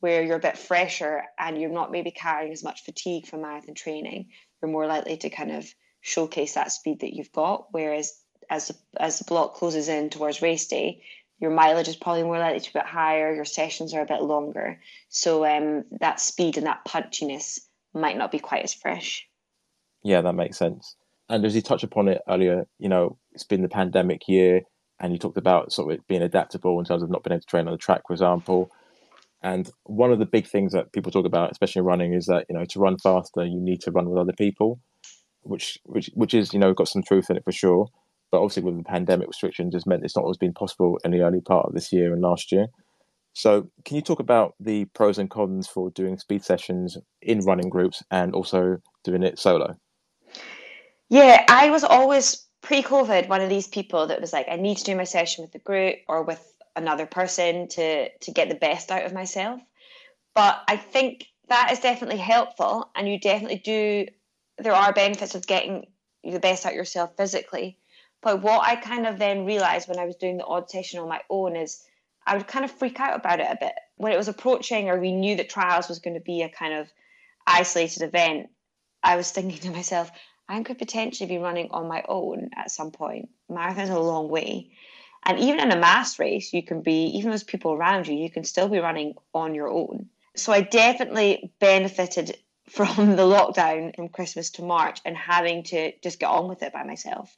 where 0.06 0.22
you're 0.22 0.38
a 0.38 0.40
bit 0.40 0.56
fresher 0.56 1.24
and 1.40 1.60
you're 1.60 1.72
not 1.72 1.92
maybe 1.92 2.12
carrying 2.12 2.54
as 2.54 2.64
much 2.64 2.84
fatigue 2.84 3.26
from 3.26 3.42
marathon 3.42 3.74
training, 3.74 4.28
you're 4.62 4.72
more 4.72 4.86
likely 4.86 5.18
to 5.18 5.32
kind 5.32 5.52
of 5.52 5.68
showcase 6.02 6.54
that 6.54 6.72
speed 6.72 7.00
that 7.00 7.16
you've 7.16 7.32
got. 7.32 7.66
Whereas 7.72 8.16
as 8.48 8.68
the, 8.68 8.76
as 9.00 9.18
the 9.18 9.26
block 9.26 9.56
closes 9.56 9.90
in 9.90 10.12
towards 10.12 10.44
race 10.44 10.68
day, 10.68 11.02
your 11.40 11.50
mileage 11.50 11.88
is 11.88 11.96
probably 11.96 12.22
more 12.22 12.38
likely 12.38 12.60
to 12.60 12.72
be 12.72 12.78
a 12.78 12.84
bit 12.84 12.88
higher, 12.88 13.34
your 13.34 13.46
sessions 13.46 13.96
are 13.96 14.02
a 14.02 14.06
bit 14.06 14.22
longer. 14.22 14.80
So 15.10 15.44
um, 15.44 15.86
that 16.00 16.20
speed 16.20 16.58
and 16.58 16.68
that 16.68 16.86
punchiness 16.88 17.62
might 17.96 18.16
not 18.16 18.32
be 18.32 18.38
quite 18.38 18.64
as 18.64 18.76
fresh. 18.76 19.28
Yeah, 20.04 20.22
that 20.22 20.34
makes 20.34 20.60
sense. 20.60 20.96
And 21.30 21.44
as 21.44 21.56
you 21.56 21.64
touched 21.64 21.84
upon 21.84 22.10
it 22.10 22.22
earlier, 22.30 22.68
you 22.78 22.90
know, 22.90 23.18
it's 23.32 23.44
been 23.44 23.64
the 23.64 23.70
pandemic 23.70 24.28
year 24.28 24.62
and 25.00 25.12
you 25.12 25.18
talked 25.18 25.38
about 25.38 25.74
sort 25.74 25.92
of 25.92 26.06
being 26.06 26.22
adaptable 26.22 26.78
in 26.78 26.86
terms 26.86 27.02
of 27.02 27.10
not 27.10 27.24
being 27.24 27.34
able 27.34 27.42
to 27.42 27.48
train 27.48 27.66
on 27.66 27.72
the 27.72 27.80
track, 27.80 28.04
for 28.06 28.14
example. 28.14 28.70
And 29.46 29.70
one 29.84 30.12
of 30.12 30.18
the 30.18 30.26
big 30.26 30.48
things 30.48 30.74
that 30.74 30.92
people 30.92 31.12
talk 31.12 31.28
about, 31.28 31.52
especially 31.52 31.82
in 31.82 31.86
running, 31.86 32.14
is 32.16 32.26
that 32.26 32.48
you 32.50 32.58
know 32.58 32.66
to 32.66 32.80
run 32.80 32.98
faster, 32.98 33.46
you 33.46 33.62
need 33.62 33.80
to 33.82 33.92
run 33.92 34.10
with 34.10 34.18
other 34.18 34.34
people, 34.34 34.80
which 35.44 35.78
which 35.84 36.10
which 36.16 36.34
is 36.34 36.52
you 36.52 36.60
know 36.60 36.74
got 36.74 36.88
some 36.88 37.04
truth 37.04 37.30
in 37.30 37.38
it 37.38 37.44
for 37.44 37.52
sure. 37.52 37.88
But 38.32 38.42
obviously, 38.42 38.64
with 38.64 38.76
the 38.76 38.84
pandemic 38.84 39.28
restrictions, 39.28 39.76
has 39.76 39.86
meant 39.86 40.04
it's 40.04 40.16
not 40.16 40.24
always 40.24 40.40
been 40.40 40.52
possible 40.52 40.98
in 41.06 41.12
the 41.12 41.22
early 41.22 41.42
part 41.42 41.68
of 41.68 41.76
this 41.76 41.94
year 41.94 42.12
and 42.12 42.24
last 42.24 42.52
year. 42.52 42.66
So, 43.34 43.70
can 43.84 43.98
you 43.98 44.02
talk 44.02 44.20
about 44.20 44.56
the 44.60 44.86
pros 44.96 45.20
and 45.20 45.30
cons 45.30 45.68
for 45.68 45.92
doing 45.92 46.18
speed 46.18 46.44
sessions 46.44 46.98
in 47.22 47.42
running 47.42 47.70
groups 47.70 48.02
and 48.10 48.34
also 48.34 48.80
doing 49.04 49.22
it 49.22 49.38
solo? 49.38 49.78
Yeah, 51.10 51.46
I 51.50 51.70
was 51.70 51.84
always 51.84 52.48
pre-COVID, 52.64 53.30
one 53.30 53.42
of 53.42 53.50
these 53.50 53.68
people 53.68 54.08
that 54.08 54.20
was 54.20 54.34
like, 54.34 54.48
I 54.50 54.56
need 54.56 54.78
to 54.78 54.84
do 54.84 54.96
my 54.96 55.04
session 55.04 55.44
with 55.44 55.52
the 55.52 55.60
group 55.60 55.98
or 56.08 56.24
with 56.24 56.55
another 56.76 57.06
person 57.06 57.68
to 57.70 58.10
to 58.10 58.32
get 58.32 58.50
the 58.50 58.56
best 58.56 58.92
out 58.92 59.06
of 59.06 59.14
myself. 59.14 59.62
But 60.34 60.62
I 60.68 60.78
think 60.78 61.26
that 61.48 61.72
is 61.72 61.80
definitely 61.80 62.18
helpful, 62.18 62.90
and 62.96 63.08
you 63.08 63.20
definitely 63.20 63.60
do. 63.60 64.08
There 64.58 64.74
are 64.74 64.94
benefits 64.94 65.36
of 65.36 65.48
getting 65.48 65.86
the 66.24 66.40
best 66.40 66.66
out 66.66 66.74
yourself 66.74 67.16
physically. 67.18 67.78
But 68.22 68.42
what 68.42 68.64
I 68.64 68.76
kind 68.76 69.06
of 69.06 69.20
then 69.20 69.46
realized 69.46 69.88
when 69.88 70.00
I 70.00 70.06
was 70.06 70.16
doing 70.16 70.38
the 70.38 70.46
odd 70.46 70.70
session 70.70 71.00
on 71.00 71.08
my 71.08 71.22
own 71.30 71.56
is 71.56 71.84
I 72.26 72.36
would 72.36 72.48
kind 72.48 72.66
of 72.66 72.72
freak 72.72 73.00
out 73.00 73.16
about 73.16 73.40
it 73.40 73.48
a 73.48 73.58
bit 73.60 73.74
when 73.98 74.12
it 74.12 74.18
was 74.18 74.28
approaching, 74.28 74.90
or 74.90 75.00
we 75.00 75.12
knew 75.12 75.36
that 75.36 75.50
trials 75.50 75.88
was 75.88 76.00
going 76.00 76.16
to 76.16 76.22
be 76.22 76.42
a 76.42 76.50
kind 76.50 76.74
of 76.74 76.92
isolated 77.46 78.02
event. 78.02 78.50
I 79.04 79.16
was 79.16 79.30
thinking 79.30 79.60
to 79.60 79.70
myself, 79.70 80.10
I 80.50 80.62
could 80.64 80.80
potentially 80.80 81.28
be 81.28 81.38
running 81.38 81.70
on 81.72 81.88
my 81.88 82.04
own 82.08 82.50
at 82.56 82.72
some 82.72 82.92
point. 82.92 83.30
Marathon's 83.50 83.90
a 83.90 84.00
long 84.00 84.30
way. 84.30 84.72
And 85.26 85.40
even 85.40 85.60
in 85.60 85.72
a 85.72 85.80
mass 85.80 86.20
race, 86.20 86.54
you 86.54 86.62
can 86.62 86.82
be, 86.82 87.06
even 87.18 87.32
with 87.32 87.48
people 87.48 87.74
around 87.74 88.08
you, 88.08 88.16
you 88.16 88.30
can 88.30 88.44
still 88.44 88.70
be 88.70 88.80
running 88.80 89.16
on 89.34 89.56
your 89.56 89.70
own. 89.70 90.10
So 90.36 90.54
I 90.54 90.62
definitely 90.62 91.52
benefited 91.60 92.38
from 92.70 93.16
the 93.16 93.24
lockdown 93.24 93.96
from 93.96 94.10
Christmas 94.10 94.52
to 94.52 94.64
March 94.64 95.00
and 95.06 95.16
having 95.16 95.64
to 95.64 95.94
just 96.02 96.20
get 96.20 96.30
on 96.30 96.48
with 96.48 96.64
it 96.64 96.74
by 96.74 96.84
myself. 96.84 97.36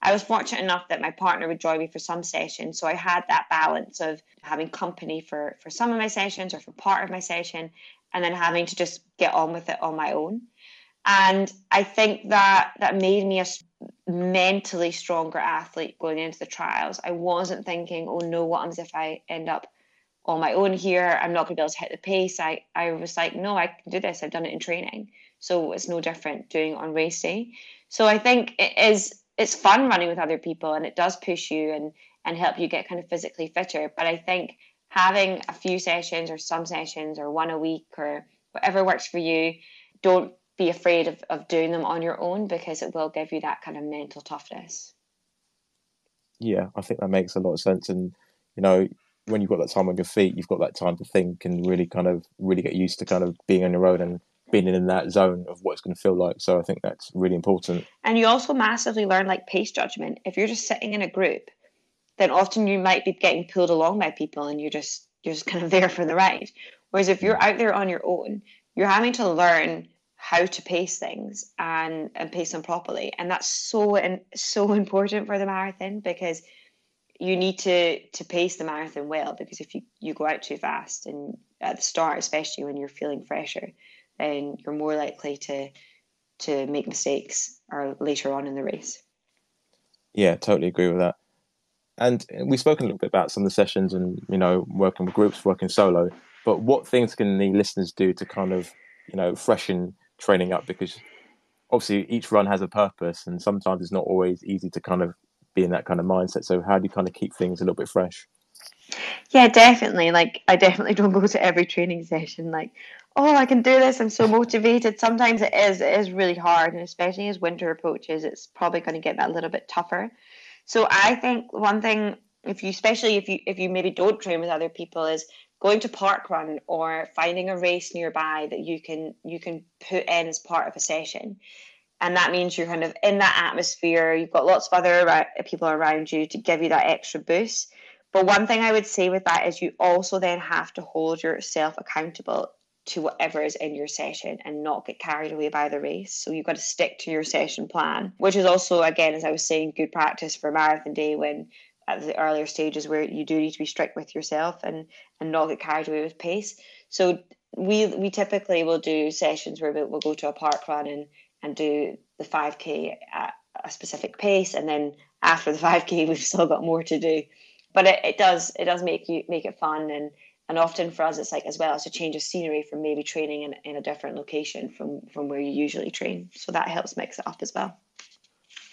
I 0.00 0.12
was 0.12 0.22
fortunate 0.22 0.62
enough 0.62 0.88
that 0.88 1.00
my 1.00 1.10
partner 1.10 1.48
would 1.48 1.58
join 1.58 1.78
me 1.80 1.88
for 1.88 1.98
some 1.98 2.22
sessions. 2.22 2.78
So 2.78 2.86
I 2.86 2.94
had 2.94 3.24
that 3.28 3.46
balance 3.50 4.00
of 4.00 4.22
having 4.42 4.70
company 4.70 5.20
for, 5.20 5.56
for 5.60 5.70
some 5.70 5.90
of 5.90 5.98
my 5.98 6.06
sessions 6.06 6.54
or 6.54 6.60
for 6.60 6.70
part 6.72 7.02
of 7.02 7.10
my 7.10 7.18
session, 7.18 7.70
and 8.14 8.22
then 8.24 8.32
having 8.32 8.66
to 8.66 8.76
just 8.76 9.00
get 9.18 9.34
on 9.34 9.52
with 9.52 9.68
it 9.68 9.82
on 9.82 9.96
my 9.96 10.12
own 10.12 10.42
and 11.04 11.52
I 11.70 11.82
think 11.82 12.30
that 12.30 12.72
that 12.80 12.96
made 12.96 13.24
me 13.26 13.40
a 13.40 13.46
mentally 14.06 14.90
stronger 14.90 15.38
athlete 15.38 15.98
going 15.98 16.18
into 16.18 16.38
the 16.38 16.46
trials. 16.46 17.00
I 17.02 17.12
wasn't 17.12 17.66
thinking, 17.66 18.08
"Oh 18.08 18.18
no, 18.18 18.44
what 18.44 18.58
happens 18.60 18.78
if 18.78 18.94
I 18.94 19.22
end 19.28 19.48
up 19.48 19.66
on 20.24 20.40
my 20.40 20.52
own 20.52 20.72
here? 20.72 21.18
I'm 21.22 21.32
not 21.32 21.46
going 21.46 21.56
to 21.56 21.60
be 21.60 21.62
able 21.62 21.70
to 21.70 21.78
hit 21.78 21.92
the 21.92 21.98
pace." 21.98 22.40
I 22.40 22.64
I 22.74 22.92
was 22.92 23.16
like, 23.16 23.34
"No, 23.34 23.56
I 23.56 23.68
can 23.68 23.90
do 23.90 24.00
this. 24.00 24.22
I've 24.22 24.30
done 24.30 24.46
it 24.46 24.52
in 24.52 24.58
training, 24.58 25.10
so 25.38 25.72
it's 25.72 25.88
no 25.88 26.00
different 26.00 26.50
doing 26.50 26.72
it 26.72 26.76
on 26.76 26.94
race 26.94 27.20
day." 27.20 27.52
So 27.88 28.06
I 28.06 28.18
think 28.18 28.54
it 28.58 28.76
is 28.78 29.22
it's 29.36 29.54
fun 29.54 29.88
running 29.88 30.08
with 30.08 30.18
other 30.18 30.38
people, 30.38 30.74
and 30.74 30.84
it 30.84 30.96
does 30.96 31.16
push 31.16 31.50
you 31.50 31.72
and 31.72 31.92
and 32.24 32.36
help 32.36 32.58
you 32.58 32.68
get 32.68 32.88
kind 32.88 33.00
of 33.00 33.08
physically 33.08 33.48
fitter. 33.48 33.92
But 33.96 34.06
I 34.06 34.16
think 34.16 34.56
having 34.88 35.42
a 35.48 35.52
few 35.52 35.78
sessions 35.78 36.30
or 36.30 36.38
some 36.38 36.66
sessions 36.66 37.18
or 37.18 37.30
one 37.30 37.50
a 37.50 37.58
week 37.58 37.86
or 37.96 38.26
whatever 38.52 38.84
works 38.84 39.06
for 39.06 39.18
you 39.18 39.54
don't 40.02 40.32
be 40.58 40.68
afraid 40.68 41.06
of, 41.06 41.22
of 41.30 41.48
doing 41.48 41.70
them 41.72 41.84
on 41.84 42.02
your 42.02 42.20
own 42.20 42.48
because 42.48 42.82
it 42.82 42.94
will 42.94 43.08
give 43.08 43.32
you 43.32 43.40
that 43.40 43.62
kind 43.62 43.76
of 43.76 43.84
mental 43.84 44.20
toughness. 44.20 44.92
Yeah, 46.40 46.66
I 46.76 46.82
think 46.82 47.00
that 47.00 47.08
makes 47.08 47.36
a 47.36 47.40
lot 47.40 47.52
of 47.52 47.60
sense. 47.60 47.88
And, 47.88 48.12
you 48.56 48.62
know, 48.62 48.88
when 49.26 49.40
you've 49.40 49.50
got 49.50 49.60
that 49.60 49.70
time 49.70 49.88
on 49.88 49.96
your 49.96 50.04
feet, 50.04 50.36
you've 50.36 50.48
got 50.48 50.60
that 50.60 50.76
time 50.76 50.96
to 50.96 51.04
think 51.04 51.44
and 51.44 51.66
really 51.66 51.86
kind 51.86 52.06
of 52.06 52.26
really 52.38 52.62
get 52.62 52.74
used 52.74 52.98
to 52.98 53.04
kind 53.04 53.24
of 53.24 53.36
being 53.46 53.64
on 53.64 53.72
your 53.72 53.86
own 53.86 54.00
and 54.00 54.20
being 54.50 54.66
in 54.66 54.86
that 54.86 55.10
zone 55.10 55.44
of 55.48 55.60
what 55.62 55.72
it's 55.72 55.80
going 55.80 55.94
to 55.94 56.00
feel 56.00 56.16
like. 56.16 56.36
So 56.38 56.58
I 56.58 56.62
think 56.62 56.80
that's 56.82 57.10
really 57.14 57.36
important. 57.36 57.86
And 58.04 58.18
you 58.18 58.26
also 58.26 58.54
massively 58.54 59.06
learn 59.06 59.26
like 59.26 59.46
pace 59.46 59.70
judgment. 59.70 60.18
If 60.24 60.36
you're 60.36 60.46
just 60.46 60.66
sitting 60.66 60.94
in 60.94 61.02
a 61.02 61.10
group, 61.10 61.42
then 62.16 62.30
often 62.30 62.66
you 62.66 62.78
might 62.78 63.04
be 63.04 63.12
getting 63.12 63.48
pulled 63.52 63.70
along 63.70 63.98
by 63.98 64.10
people 64.10 64.48
and 64.48 64.60
you're 64.60 64.70
just 64.70 65.06
you're 65.22 65.34
just 65.34 65.46
kind 65.46 65.64
of 65.64 65.70
there 65.70 65.88
for 65.88 66.04
the 66.04 66.14
ride. 66.14 66.50
Whereas 66.90 67.08
if 67.08 67.22
you're 67.22 67.36
mm. 67.36 67.42
out 67.42 67.58
there 67.58 67.74
on 67.74 67.88
your 67.88 68.00
own, 68.04 68.42
you're 68.74 68.88
having 68.88 69.12
to 69.14 69.28
learn 69.30 69.88
how 70.20 70.44
to 70.44 70.62
pace 70.62 70.98
things 70.98 71.52
and 71.58 72.10
and 72.16 72.30
pace 72.30 72.52
them 72.52 72.62
properly. 72.62 73.12
And 73.16 73.30
that's 73.30 73.48
so 73.48 73.96
and 73.96 74.20
so 74.34 74.72
important 74.84 75.26
for 75.26 75.38
the 75.38 75.46
marathon 75.46 76.00
because 76.00 76.42
you 77.18 77.36
need 77.36 77.60
to 77.60 78.06
to 78.08 78.24
pace 78.24 78.56
the 78.56 78.64
marathon 78.64 79.08
well 79.08 79.34
because 79.38 79.60
if 79.60 79.74
you, 79.74 79.82
you 80.00 80.12
go 80.12 80.26
out 80.26 80.42
too 80.42 80.58
fast 80.58 81.06
and 81.06 81.38
at 81.60 81.76
the 81.76 81.82
start, 81.82 82.18
especially 82.18 82.64
when 82.64 82.76
you're 82.76 82.88
feeling 82.88 83.24
fresher, 83.24 83.72
then 84.18 84.56
you're 84.58 84.74
more 84.74 84.96
likely 84.96 85.36
to 85.36 85.70
to 86.40 86.66
make 86.66 86.86
mistakes 86.86 87.60
or 87.72 87.96
later 88.00 88.32
on 88.32 88.46
in 88.46 88.54
the 88.54 88.62
race. 88.62 89.02
Yeah, 90.14 90.34
totally 90.36 90.68
agree 90.68 90.88
with 90.88 90.98
that. 90.98 91.14
And 91.96 92.24
we've 92.44 92.60
spoken 92.60 92.84
a 92.84 92.86
little 92.88 92.98
bit 92.98 93.08
about 93.08 93.30
some 93.30 93.44
of 93.44 93.46
the 93.48 93.54
sessions 93.54 93.94
and 93.94 94.20
you 94.28 94.38
know 94.38 94.66
working 94.68 95.06
with 95.06 95.14
groups, 95.14 95.44
working 95.44 95.68
solo. 95.68 96.10
But 96.44 96.60
what 96.60 96.88
things 96.88 97.14
can 97.14 97.38
the 97.38 97.52
listeners 97.52 97.92
do 97.92 98.12
to 98.14 98.26
kind 98.26 98.52
of 98.52 98.72
you 99.08 99.16
know 99.16 99.36
freshen 99.36 99.94
training 100.18 100.52
up? 100.52 100.66
Because 100.66 100.98
obviously 101.70 102.04
each 102.10 102.30
run 102.30 102.46
has 102.46 102.60
a 102.60 102.68
purpose, 102.68 103.26
and 103.26 103.40
sometimes 103.40 103.82
it's 103.82 103.92
not 103.92 104.04
always 104.04 104.44
easy 104.44 104.70
to 104.70 104.80
kind 104.80 105.02
of 105.02 105.14
be 105.54 105.64
in 105.64 105.70
that 105.70 105.84
kind 105.84 106.00
of 106.00 106.06
mindset. 106.06 106.44
So 106.44 106.62
how 106.62 106.78
do 106.78 106.84
you 106.84 106.90
kind 106.90 107.08
of 107.08 107.14
keep 107.14 107.34
things 107.34 107.60
a 107.60 107.64
little 107.64 107.74
bit 107.74 107.88
fresh? 107.88 108.26
Yeah, 109.30 109.48
definitely. 109.48 110.10
Like 110.10 110.42
I 110.48 110.56
definitely 110.56 110.94
don't 110.94 111.12
go 111.12 111.26
to 111.26 111.42
every 111.42 111.66
training 111.66 112.04
session 112.04 112.50
like, 112.50 112.70
oh, 113.16 113.34
I 113.34 113.46
can 113.46 113.62
do 113.62 113.78
this. 113.78 114.00
I'm 114.00 114.10
so 114.10 114.26
motivated. 114.26 114.98
Sometimes 114.98 115.42
it 115.42 115.52
is. 115.54 115.80
It 115.80 115.98
is 115.98 116.10
really 116.10 116.34
hard, 116.34 116.74
and 116.74 116.82
especially 116.82 117.28
as 117.28 117.40
winter 117.40 117.70
approaches, 117.70 118.24
it's 118.24 118.46
probably 118.46 118.80
going 118.80 118.94
to 118.94 119.00
get 119.00 119.16
that 119.16 119.32
little 119.32 119.50
bit 119.50 119.68
tougher. 119.68 120.10
So 120.64 120.86
I 120.90 121.16
think 121.16 121.52
one 121.52 121.82
thing, 121.82 122.16
if 122.44 122.62
you, 122.62 122.70
especially 122.70 123.16
if 123.16 123.28
you 123.28 123.38
if 123.46 123.58
you 123.58 123.68
maybe 123.68 123.90
don't 123.90 124.20
train 124.20 124.40
with 124.40 124.50
other 124.50 124.68
people, 124.68 125.04
is 125.04 125.26
going 125.60 125.80
to 125.80 125.88
park 125.88 126.30
run 126.30 126.60
or 126.66 127.08
finding 127.16 127.50
a 127.50 127.58
race 127.58 127.94
nearby 127.94 128.46
that 128.50 128.60
you 128.60 128.80
can 128.80 129.14
you 129.24 129.40
can 129.40 129.64
put 129.88 130.04
in 130.04 130.28
as 130.28 130.38
part 130.38 130.68
of 130.68 130.76
a 130.76 130.80
session. 130.80 131.38
And 132.00 132.16
that 132.16 132.30
means 132.30 132.56
you're 132.56 132.68
kind 132.68 132.84
of 132.84 132.94
in 133.02 133.18
that 133.18 133.42
atmosphere. 133.44 134.14
You've 134.14 134.30
got 134.30 134.46
lots 134.46 134.68
of 134.68 134.78
other 134.78 135.26
people 135.46 135.68
around 135.68 136.12
you 136.12 136.26
to 136.28 136.38
give 136.38 136.62
you 136.62 136.68
that 136.68 136.86
extra 136.86 137.20
boost. 137.20 137.72
But 138.12 138.24
one 138.24 138.46
thing 138.46 138.60
I 138.60 138.72
would 138.72 138.86
say 138.86 139.10
with 139.10 139.24
that 139.24 139.46
is 139.48 139.60
you 139.60 139.72
also 139.80 140.20
then 140.20 140.38
have 140.38 140.72
to 140.74 140.82
hold 140.82 141.22
yourself 141.22 141.74
accountable 141.76 142.52
to 142.86 143.02
whatever 143.02 143.42
is 143.42 143.54
in 143.56 143.74
your 143.74 143.86
session 143.86 144.38
and 144.44 144.62
not 144.62 144.86
get 144.86 144.98
carried 144.98 145.32
away 145.32 145.50
by 145.50 145.68
the 145.68 145.80
race. 145.80 146.14
So 146.14 146.30
you've 146.30 146.46
got 146.46 146.56
to 146.56 146.62
stick 146.62 147.00
to 147.00 147.10
your 147.10 147.24
session 147.24 147.68
plan, 147.68 148.12
which 148.16 148.36
is 148.36 148.46
also, 148.46 148.82
again, 148.82 149.14
as 149.14 149.24
I 149.24 149.30
was 149.30 149.44
saying, 149.44 149.74
good 149.76 149.92
practice 149.92 150.36
for 150.36 150.50
marathon 150.50 150.94
day 150.94 151.16
when 151.16 151.48
at 151.88 152.02
the 152.02 152.18
earlier 152.18 152.46
stages 152.46 152.86
where 152.86 153.02
you 153.02 153.24
do 153.24 153.40
need 153.40 153.52
to 153.52 153.58
be 153.58 153.66
strict 153.66 153.96
with 153.96 154.14
yourself 154.14 154.60
and 154.62 154.86
and 155.20 155.32
not 155.32 155.48
get 155.48 155.58
carried 155.58 155.88
away 155.88 156.02
with 156.02 156.18
pace. 156.18 156.60
So 156.90 157.18
we 157.56 157.86
we 157.86 158.10
typically 158.10 158.62
will 158.62 158.78
do 158.78 159.10
sessions 159.10 159.60
where 159.60 159.72
we'll 159.72 160.00
go 160.00 160.14
to 160.14 160.28
a 160.28 160.32
park 160.32 160.68
run 160.68 160.86
and 160.86 161.06
and 161.42 161.56
do 161.56 161.96
the 162.18 162.24
5k 162.24 162.96
at 163.12 163.32
a 163.64 163.70
specific 163.70 164.18
pace. 164.18 164.54
And 164.54 164.68
then 164.68 164.92
after 165.22 165.50
the 165.50 165.58
5k 165.66 166.06
we've 166.06 166.18
still 166.18 166.46
got 166.46 166.62
more 166.62 166.82
to 166.84 167.00
do. 167.00 167.22
But 167.72 167.86
it, 167.86 168.00
it 168.04 168.18
does 168.18 168.52
it 168.58 168.66
does 168.66 168.82
make 168.82 169.08
you 169.08 169.24
make 169.28 169.46
it 169.46 169.58
fun. 169.58 169.90
And 169.90 170.10
and 170.50 170.58
often 170.58 170.90
for 170.90 171.04
us 171.04 171.16
it's 171.16 171.32
like 171.32 171.46
as 171.46 171.58
well 171.58 171.74
it's 171.74 171.86
a 171.86 171.90
change 171.90 172.16
of 172.16 172.22
scenery 172.22 172.62
from 172.62 172.82
maybe 172.82 173.02
training 173.02 173.42
in, 173.44 173.54
in 173.64 173.76
a 173.76 173.82
different 173.82 174.16
location 174.16 174.68
from 174.68 175.00
from 175.12 175.28
where 175.28 175.40
you 175.40 175.50
usually 175.50 175.90
train. 175.90 176.28
So 176.34 176.52
that 176.52 176.68
helps 176.68 176.98
mix 176.98 177.18
it 177.18 177.26
up 177.26 177.38
as 177.40 177.52
well 177.54 177.78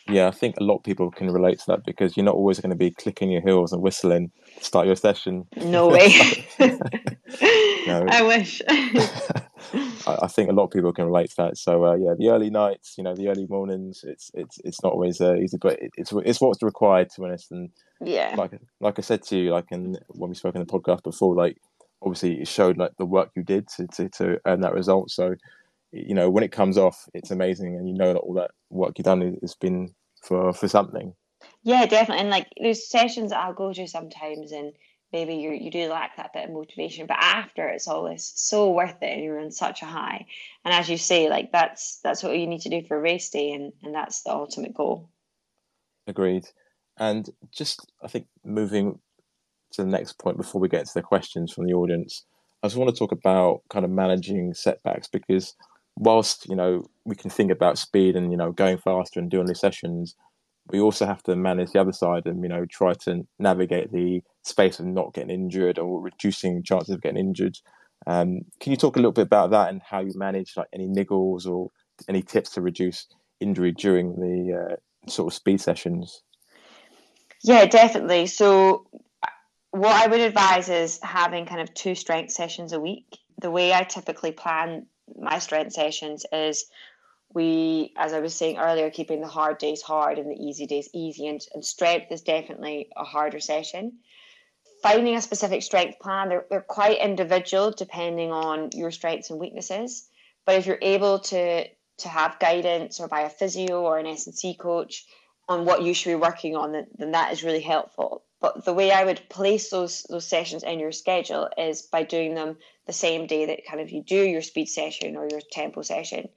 yeah 0.08 0.28
i 0.28 0.32
think 0.32 0.56
a 0.58 0.64
lot 0.64 0.78
of 0.78 0.84
people 0.84 1.10
can 1.12 1.30
relate 1.30 1.60
to 1.60 1.66
that 1.68 1.86
because 1.86 2.16
you're 2.16 2.26
not 2.26 2.36
always 2.36 2.60
going 2.60 2.70
to 2.70 2.76
be 2.76 2.92
clicking 2.92 3.32
your 3.32 3.42
heels 3.42 3.72
and 3.72 3.82
whistling 3.82 4.32
to 4.58 4.64
start 4.64 4.86
your 4.86 4.96
session 4.96 5.46
no 5.58 5.88
way 5.88 6.08
no. 7.88 8.06
i 8.10 8.22
wish 8.22 8.62
I, 10.08 10.28
think 10.28 10.50
a 10.50 10.54
lot 10.54 10.66
of 10.66 10.72
people 10.72 10.94
can 10.94 11.06
relate 11.06 11.30
to 11.32 11.36
that. 11.38 11.58
So 11.58 11.86
uh, 11.86 11.96
yeah, 11.96 12.14
the 12.18 12.30
early 12.30 12.50
nights, 12.50 12.96
you 12.98 13.04
know, 13.04 13.16
the 13.16 13.30
early 13.30 13.48
mornings, 13.50 14.04
it's 14.04 14.32
it's 14.34 14.60
it's 14.64 14.84
not 14.84 14.94
always 14.94 15.20
uh, 15.22 15.36
easy, 15.36 15.58
but 15.60 15.80
it's 15.98 16.14
it's 16.24 16.42
what's 16.42 16.62
required 16.62 17.10
to 17.12 17.22
be 17.22 17.28
honest. 17.28 17.52
And 17.52 17.70
yeah, 18.02 18.36
like 18.38 18.52
like 18.80 19.00
I 19.00 19.02
said 19.02 19.24
to 19.24 19.38
you, 19.38 19.52
like 19.52 19.72
in 19.72 19.98
when 20.10 20.30
we 20.30 20.36
spoke 20.36 20.56
in 20.56 20.62
the 20.62 20.68
podcast 20.68 21.04
before, 21.04 21.36
like 21.36 21.58
obviously 22.02 22.42
it 22.42 22.48
showed 22.48 22.78
like 22.78 22.92
the 22.98 23.06
work 23.06 23.32
you 23.36 23.44
did 23.44 23.68
to 23.70 23.88
to, 23.88 24.10
to 24.10 24.40
earn 24.46 24.62
that 24.62 24.74
result. 24.74 25.10
So 25.10 25.36
you 25.96 26.14
know, 26.14 26.30
when 26.30 26.44
it 26.44 26.52
comes 26.52 26.78
off, 26.78 27.08
it's 27.14 27.32
amazing, 27.32 27.76
and 27.76 27.88
you 27.88 27.96
know 27.96 28.14
that 28.14 28.20
all 28.20 28.34
that 28.36 28.52
work 28.70 28.98
you've 28.98 29.06
done 29.06 29.38
has 29.42 29.56
been 29.56 29.94
for 30.22 30.54
for 30.54 30.68
something. 30.68 31.14
Yeah, 31.64 31.86
definitely. 31.86 32.22
And 32.22 32.30
like 32.30 32.48
there's 32.62 32.90
sessions 32.90 33.32
that 33.32 33.40
I'll 33.40 33.54
go 33.54 33.74
to 33.74 33.88
sometimes, 33.88 34.52
and 34.52 34.74
maybe 35.16 35.36
you 35.36 35.52
you 35.52 35.72
do 35.72 35.88
lack 35.88 36.18
that 36.18 36.34
bit 36.34 36.46
of 36.46 36.52
motivation 36.52 37.08
but 37.08 37.18
after 37.20 37.70
it's 37.70 37.88
always 37.88 38.34
so 38.36 38.72
worth 38.72 39.02
it 39.02 39.14
and 39.14 39.24
you're 39.24 39.40
on 39.40 39.50
such 39.50 39.82
a 39.82 39.86
high 39.86 40.26
and 40.66 40.74
as 40.74 40.90
you 40.90 40.98
say 40.98 41.30
like 41.30 41.54
that's 41.54 42.00
that's 42.04 42.22
what 42.22 42.38
you 42.38 42.46
need 42.46 42.60
to 42.60 42.70
do 42.70 42.84
for 42.84 42.98
a 42.98 43.00
race 43.00 43.30
day 43.30 43.54
and 43.54 43.72
and 43.84 43.96
that's 43.96 44.24
the 44.24 44.32
ultimate 44.32 44.74
goal 44.74 45.10
agreed 46.08 46.46
and 46.98 47.30
just 47.52 47.92
i 48.04 48.08
think 48.10 48.28
moving 48.44 49.00
to 49.72 49.84
the 49.84 49.90
next 49.90 50.20
point 50.20 50.36
before 50.36 50.60
we 50.60 50.68
get 50.68 50.86
to 50.86 50.94
the 50.94 51.02
questions 51.02 51.54
from 51.54 51.66
the 51.66 51.74
audience 51.74 52.26
i 52.62 52.68
just 52.68 52.78
want 52.78 52.94
to 52.94 53.00
talk 53.00 53.14
about 53.14 53.62
kind 53.70 53.86
of 53.86 53.92
managing 53.92 54.54
setbacks 54.54 55.08
because 55.08 55.56
whilst 55.98 56.48
you 56.50 56.56
know 56.56 56.84
we 57.06 57.16
can 57.16 57.30
think 57.30 57.52
about 57.52 57.78
speed 57.78 58.16
and 58.16 58.32
you 58.32 58.38
know 58.38 58.52
going 58.52 58.78
faster 58.78 59.20
and 59.20 59.32
doing 59.32 59.46
these 59.46 59.60
sessions 59.60 60.16
we 60.68 60.80
also 60.80 61.06
have 61.06 61.22
to 61.24 61.36
manage 61.36 61.72
the 61.72 61.82
other 61.82 61.92
side 61.92 62.26
and 62.26 62.42
you 62.42 62.50
know 62.50 62.66
try 62.66 62.94
to 62.94 63.26
navigate 63.40 63.92
the 63.92 64.22
space 64.44 64.80
of 64.80 64.86
not 64.86 65.14
getting 65.14 65.30
injured 65.30 65.80
or 65.80 66.02
reducing 66.02 66.64
chances 66.64 66.94
of 66.94 67.02
getting 67.02 67.20
injured. 67.20 67.58
Um, 68.08 68.42
can 68.60 68.72
you 68.72 68.78
talk 68.78 68.96
a 68.96 69.00
little 69.00 69.12
bit 69.12 69.24
about 69.24 69.52
that 69.52 69.70
and 69.70 69.82
how 69.82 70.00
you 70.00 70.12
manage 70.16 70.54
like 70.56 70.68
any 70.74 70.88
niggles 70.88 71.48
or 71.48 71.72
any 72.10 72.22
tips 72.22 72.52
to 72.52 72.62
reduce 72.62 73.08
injury 73.40 73.72
during 73.72 74.16
the 74.16 74.74
uh, 74.74 75.10
sort 75.10 75.32
of 75.32 75.36
speed 75.36 75.62
sessions? 75.62 76.22
Yeah, 77.44 77.66
definitely. 77.66 78.28
So, 78.28 78.88
what 79.72 79.94
I 79.94 80.08
would 80.08 80.20
advise 80.20 80.70
is 80.70 81.00
having 81.04 81.46
kind 81.46 81.62
of 81.62 81.74
two 81.74 81.96
strength 81.96 82.32
sessions 82.32 82.74
a 82.74 82.80
week. 82.80 83.18
The 83.42 83.52
way 83.52 83.74
I 83.74 83.84
typically 83.84 84.32
plan 84.32 84.88
my 85.20 85.40
strength 85.40 85.74
sessions 85.74 86.26
is 86.32 86.66
we, 87.34 87.94
as 87.98 88.14
I 88.14 88.20
was 88.20 88.34
saying 88.34 88.58
earlier, 88.58 88.90
keeping 88.90 89.22
the 89.22 89.28
hard 89.28 89.58
days 89.58 89.82
hard 89.82 90.20
and 90.20 90.30
the 90.30 90.42
easy 90.42 90.66
days 90.66 90.90
easy, 90.94 91.28
and, 91.28 91.42
and 91.54 91.66
strength 91.66 92.12
is 92.12 92.22
definitely 92.22 92.90
a 92.96 93.04
harder 93.04 93.40
session. 93.40 94.00
Finding 94.82 95.16
a 95.16 95.22
specific 95.22 95.64
strength 95.64 96.00
plan, 96.00 96.30
they're, 96.30 96.46
they're 96.50 96.62
quite 96.62 97.00
individual 97.00 97.72
depending 97.72 98.32
on 98.32 98.70
your 98.74 98.92
strengths 98.92 99.30
and 99.30 99.40
weaknesses. 99.40 100.08
But 100.46 100.56
if 100.56 100.66
you're 100.66 100.80
able 100.82 101.20
to 101.20 101.66
to 101.98 102.10
have 102.10 102.40
guidance 102.40 103.00
or 103.00 103.08
by 103.08 103.22
a 103.22 103.30
physio 103.30 103.82
or 103.82 103.98
an 103.98 104.06
S&C 104.06 104.56
coach 104.56 105.06
on 105.48 105.64
what 105.64 105.82
you 105.82 105.94
should 105.94 106.10
be 106.10 106.16
working 106.16 106.54
on, 106.56 106.74
then, 106.74 106.88
then 106.98 107.12
that 107.12 107.32
is 107.32 107.42
really 107.42 107.62
helpful. 107.62 108.25
But 108.42 108.66
the 108.66 108.74
way 108.74 108.92
I 108.92 109.06
would 109.06 109.30
place 109.30 109.70
those 109.70 110.04
those 110.10 110.28
sessions 110.28 110.64
in 110.64 110.80
your 110.80 110.92
schedule 110.92 111.50
is 111.58 111.82
by 111.84 112.04
doing 112.04 112.36
them 112.36 112.58
the 112.86 112.94
same 112.94 113.28
day 113.28 113.46
that 113.48 113.66
kind 113.68 113.82
of 113.82 113.92
you 113.92 114.04
do 114.04 114.22
your 114.22 114.42
speed 114.42 114.68
session 114.68 115.16
or 115.16 115.28
your 115.30 115.42
tempo 115.52 115.82
session 115.82 116.30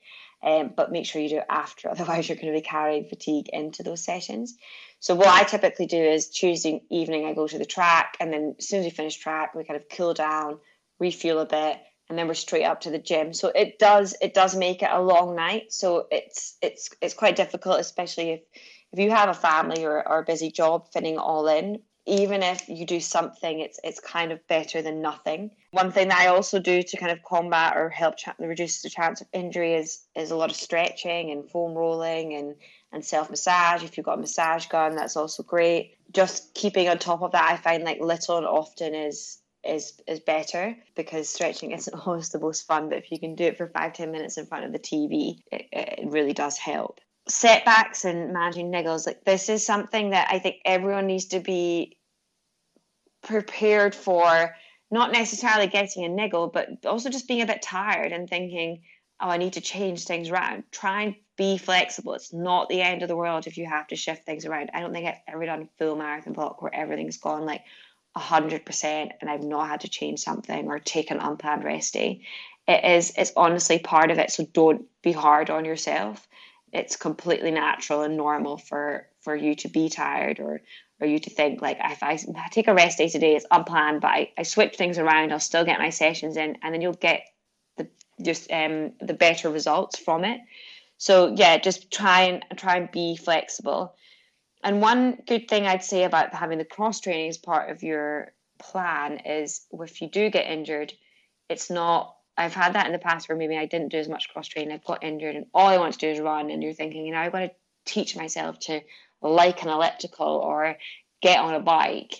um, 0.42 0.72
but 0.76 0.92
make 0.92 1.06
sure 1.06 1.20
you 1.20 1.28
do 1.28 1.38
it 1.38 1.46
after, 1.48 1.88
otherwise, 1.90 2.28
you're 2.28 2.37
going 2.37 2.52
to 2.52 2.58
be 2.58 2.64
carrying 2.64 3.04
fatigue 3.04 3.48
into 3.52 3.82
those 3.82 4.04
sessions. 4.04 4.56
So, 5.00 5.14
what 5.14 5.28
I 5.28 5.44
typically 5.44 5.87
do 5.87 6.00
is 6.02 6.28
Tuesday 6.28 6.82
evening, 6.90 7.24
I 7.24 7.34
go 7.34 7.46
to 7.46 7.58
the 7.58 7.64
track, 7.64 8.16
and 8.20 8.32
then 8.32 8.54
as 8.58 8.68
soon 8.68 8.80
as 8.80 8.84
we 8.87 8.90
finish 8.90 9.16
track, 9.16 9.54
we 9.54 9.64
kind 9.64 9.80
of 9.80 9.88
cool 9.88 10.14
down, 10.14 10.58
refuel 10.98 11.40
a 11.40 11.46
bit, 11.46 11.78
and 12.08 12.18
then 12.18 12.26
we're 12.26 12.34
straight 12.34 12.64
up 12.64 12.82
to 12.82 12.90
the 12.90 12.98
gym. 12.98 13.32
So 13.32 13.48
it 13.48 13.78
does 13.78 14.16
it 14.20 14.34
does 14.34 14.56
make 14.56 14.82
it 14.82 14.90
a 14.90 15.02
long 15.02 15.37
night. 15.37 15.72
So 15.72 16.06
it's 16.11 16.56
it's 16.62 16.90
it's 17.00 17.14
quite 17.14 17.37
difficult, 17.37 17.80
especially 17.80 18.30
if 18.30 18.40
if 18.92 18.98
you 18.98 19.11
have 19.11 19.28
a 19.28 19.34
family 19.34 19.84
or, 19.84 20.06
or 20.08 20.20
a 20.20 20.24
busy 20.24 20.50
job, 20.50 20.88
fitting 20.92 21.14
it 21.14 21.18
all 21.18 21.46
in 21.48 21.80
even 22.09 22.42
if 22.42 22.68
you 22.68 22.87
do 22.87 23.01
something, 23.01 23.61
it's 23.61 23.79
it's 23.85 24.01
kind 24.01 24.33
of 24.33 24.47
better 24.49 24.81
than 24.81 25.03
nothing. 25.03 25.51
One 25.73 25.92
thing 25.92 26.09
that 26.09 26.18
I 26.18 26.29
also 26.29 26.59
do 26.59 26.83
to 26.83 26.97
kind 26.97 27.12
of 27.12 27.23
combat 27.23 27.77
or 27.77 27.90
help 27.90 28.16
ch- 28.16 28.29
reduce 28.38 28.81
the 28.81 28.88
chance 28.88 29.21
of 29.21 29.29
injury 29.33 29.75
is 29.75 30.07
is 30.16 30.31
a 30.31 30.37
lot 30.37 30.51
of 30.51 30.57
stretching 30.57 31.31
and 31.31 31.49
foam 31.49 31.75
rolling 31.75 32.35
and 32.35 32.57
and 32.92 33.05
self 33.05 33.29
massage. 33.31 33.85
If 33.85 33.97
you've 33.97 34.07
got 34.07 34.18
a 34.18 34.23
massage 34.23 34.66
gun, 34.66 34.97
that's 34.97 35.16
also 35.16 35.42
great. 35.42 35.97
Just 36.12 36.55
keeping 36.55 36.88
on 36.88 36.99
top 36.99 37.23
of 37.23 37.33
that, 37.33 37.53
I 37.53 37.57
find 37.57 37.85
like 37.85 38.01
little 38.01 38.38
and 38.38 38.47
often 38.47 38.94
is 38.94 39.38
is 39.62 40.01
is 40.09 40.21
better 40.21 40.77
because 40.97 41.29
stretching 41.29 41.73
isn't 41.79 42.07
always 42.07 42.31
the 42.31 42.40
most 42.40 42.66
fun. 42.66 42.88
But 42.88 42.99
if 42.99 43.12
you 43.12 43.21
can 43.21 43.35
do 43.35 43.44
it 43.44 43.59
for 43.59 43.68
five 43.68 43.92
ten 43.92 44.11
minutes 44.11 44.38
in 44.38 44.47
front 44.47 44.64
of 44.64 44.73
the 44.73 44.79
TV, 44.79 45.40
it, 45.53 45.66
it 45.73 46.11
really 46.11 46.33
does 46.33 46.57
help 46.57 47.01
setbacks 47.29 48.07
and 48.07 48.33
managing 48.33 48.73
niggles 48.73 49.07
like 49.07 49.23
this 49.25 49.51
is 49.51 49.66
something 49.66 50.09
that 50.11 50.27
i 50.31 50.38
think 50.38 50.57
everyone 50.64 51.07
needs 51.07 51.27
to 51.27 51.40
be 51.40 51.97
prepared 53.29 53.95
for 53.95 54.55
not 54.91 55.12
necessarily 55.12 55.67
getting 55.67 56.05
a 56.05 56.09
niggle, 56.09 56.49
but 56.49 56.85
also 56.87 57.11
just 57.11 57.29
being 57.29 57.43
a 57.43 57.47
bit 57.47 57.62
tired 57.62 58.11
and 58.11 58.29
thinking, 58.29 58.81
oh, 59.21 59.29
I 59.29 59.37
need 59.37 59.53
to 59.53 59.61
change 59.61 60.05
things 60.05 60.31
around. 60.31 60.64
Try 60.73 61.03
and 61.03 61.14
be 61.37 61.59
flexible. 61.59 62.14
It's 62.14 62.33
not 62.33 62.69
the 62.69 62.81
end 62.81 63.03
of 63.03 63.09
the 63.09 63.17
world 63.17 63.47
if 63.47 63.59
you 63.59 63.67
have 63.67 63.87
to 63.88 63.97
shift 63.97 64.25
things 64.25 64.47
around. 64.47 64.71
I 64.73 64.81
don't 64.81 64.93
think 64.93 65.07
I've 65.07 65.21
ever 65.29 65.45
done 65.45 65.62
a 65.62 65.79
full 65.79 65.97
marathon 65.97 66.33
block 66.33 66.62
where 66.62 66.75
everything's 66.75 67.19
gone 67.19 67.45
like 67.45 67.62
hundred 68.17 68.67
percent 68.67 69.12
and 69.21 69.31
I've 69.31 69.45
not 69.45 69.69
had 69.69 69.83
to 69.83 69.88
change 69.88 70.19
something 70.19 70.67
or 70.67 70.81
take 70.81 71.12
an 71.12 71.21
unplanned 71.21 71.62
rest 71.62 71.93
day. 71.95 72.23
It 72.67 72.85
is 72.85 73.12
it's 73.17 73.33
honestly 73.37 73.79
part 73.79 74.11
of 74.11 74.19
it. 74.19 74.33
So 74.33 74.45
don't 74.45 74.87
be 75.03 75.12
hard 75.12 75.51
on 75.51 75.64
yourself. 75.64 76.27
It's 76.73 76.97
completely 76.97 77.53
natural 77.53 78.03
and 78.03 78.17
normal 78.17 78.59
for 78.59 79.07
for 79.21 79.37
you 79.37 79.55
to 79.57 79.69
be 79.69 79.88
tired 79.88 80.41
or 80.41 80.62
or 81.00 81.06
you 81.06 81.18
to 81.20 81.30
think 81.30 81.62
like 81.62 81.78
if 81.80 82.02
I, 82.02 82.18
take 82.50 82.68
a 82.68 82.74
rest 82.74 82.98
day 82.98 83.08
today, 83.08 83.37
it's 83.37 83.46
unplanned, 83.50 84.00
but 84.00 84.08
I, 84.08 84.32
I 84.37 84.42
switch 84.42 84.76
things 84.76 84.98
around, 84.98 85.32
I'll 85.32 85.40
still 85.40 85.64
get 85.64 85.78
my 85.78 85.90
sessions 85.90 86.37
in, 86.37 86.58
and 86.62 86.74
then 86.74 86.80
you'll 86.80 86.92
get 86.92 87.22
the 87.76 87.88
just 88.20 88.50
um 88.50 88.92
the 89.00 89.14
better 89.14 89.48
results 89.50 89.98
from 89.98 90.24
it. 90.24 90.40
So 90.96 91.34
yeah, 91.37 91.58
just 91.58 91.92
try 91.92 92.22
and 92.22 92.44
try 92.56 92.76
and 92.76 92.90
be 92.90 93.16
flexible. 93.16 93.94
And 94.64 94.82
one 94.82 95.18
good 95.26 95.48
thing 95.48 95.66
I'd 95.66 95.84
say 95.84 96.02
about 96.02 96.34
having 96.34 96.58
the 96.58 96.64
cross 96.64 97.00
training 97.00 97.28
as 97.28 97.38
part 97.38 97.70
of 97.70 97.84
your 97.84 98.32
plan 98.58 99.18
is 99.18 99.66
if 99.72 100.02
you 100.02 100.08
do 100.08 100.30
get 100.30 100.50
injured, 100.50 100.92
it's 101.48 101.70
not. 101.70 102.14
I've 102.37 102.54
had 102.54 102.74
that 102.74 102.87
in 102.87 102.92
the 102.92 102.98
past 102.98 103.28
where 103.28 103.38
maybe 103.38 103.56
I 103.56 103.66
didn't 103.66 103.88
do 103.88 103.98
as 103.98 104.08
much 104.08 104.28
cross 104.28 104.46
training, 104.46 104.72
I've 104.72 104.84
got 104.84 105.02
injured, 105.02 105.34
and 105.34 105.46
all 105.52 105.66
I 105.66 105.78
want 105.78 105.94
to 105.94 105.98
do 105.98 106.08
is 106.08 106.20
run. 106.20 106.50
And 106.50 106.62
you're 106.62 106.72
thinking, 106.72 107.04
you 107.04 107.12
know, 107.12 107.18
I've 107.18 107.32
got 107.32 107.40
to 107.40 107.50
teach 107.84 108.16
myself 108.16 108.58
to 108.61 108.80
like 109.22 109.62
an 109.62 109.68
elliptical 109.68 110.26
or 110.26 110.76
get 111.20 111.38
on 111.38 111.54
a 111.54 111.61
bike, 111.61 112.14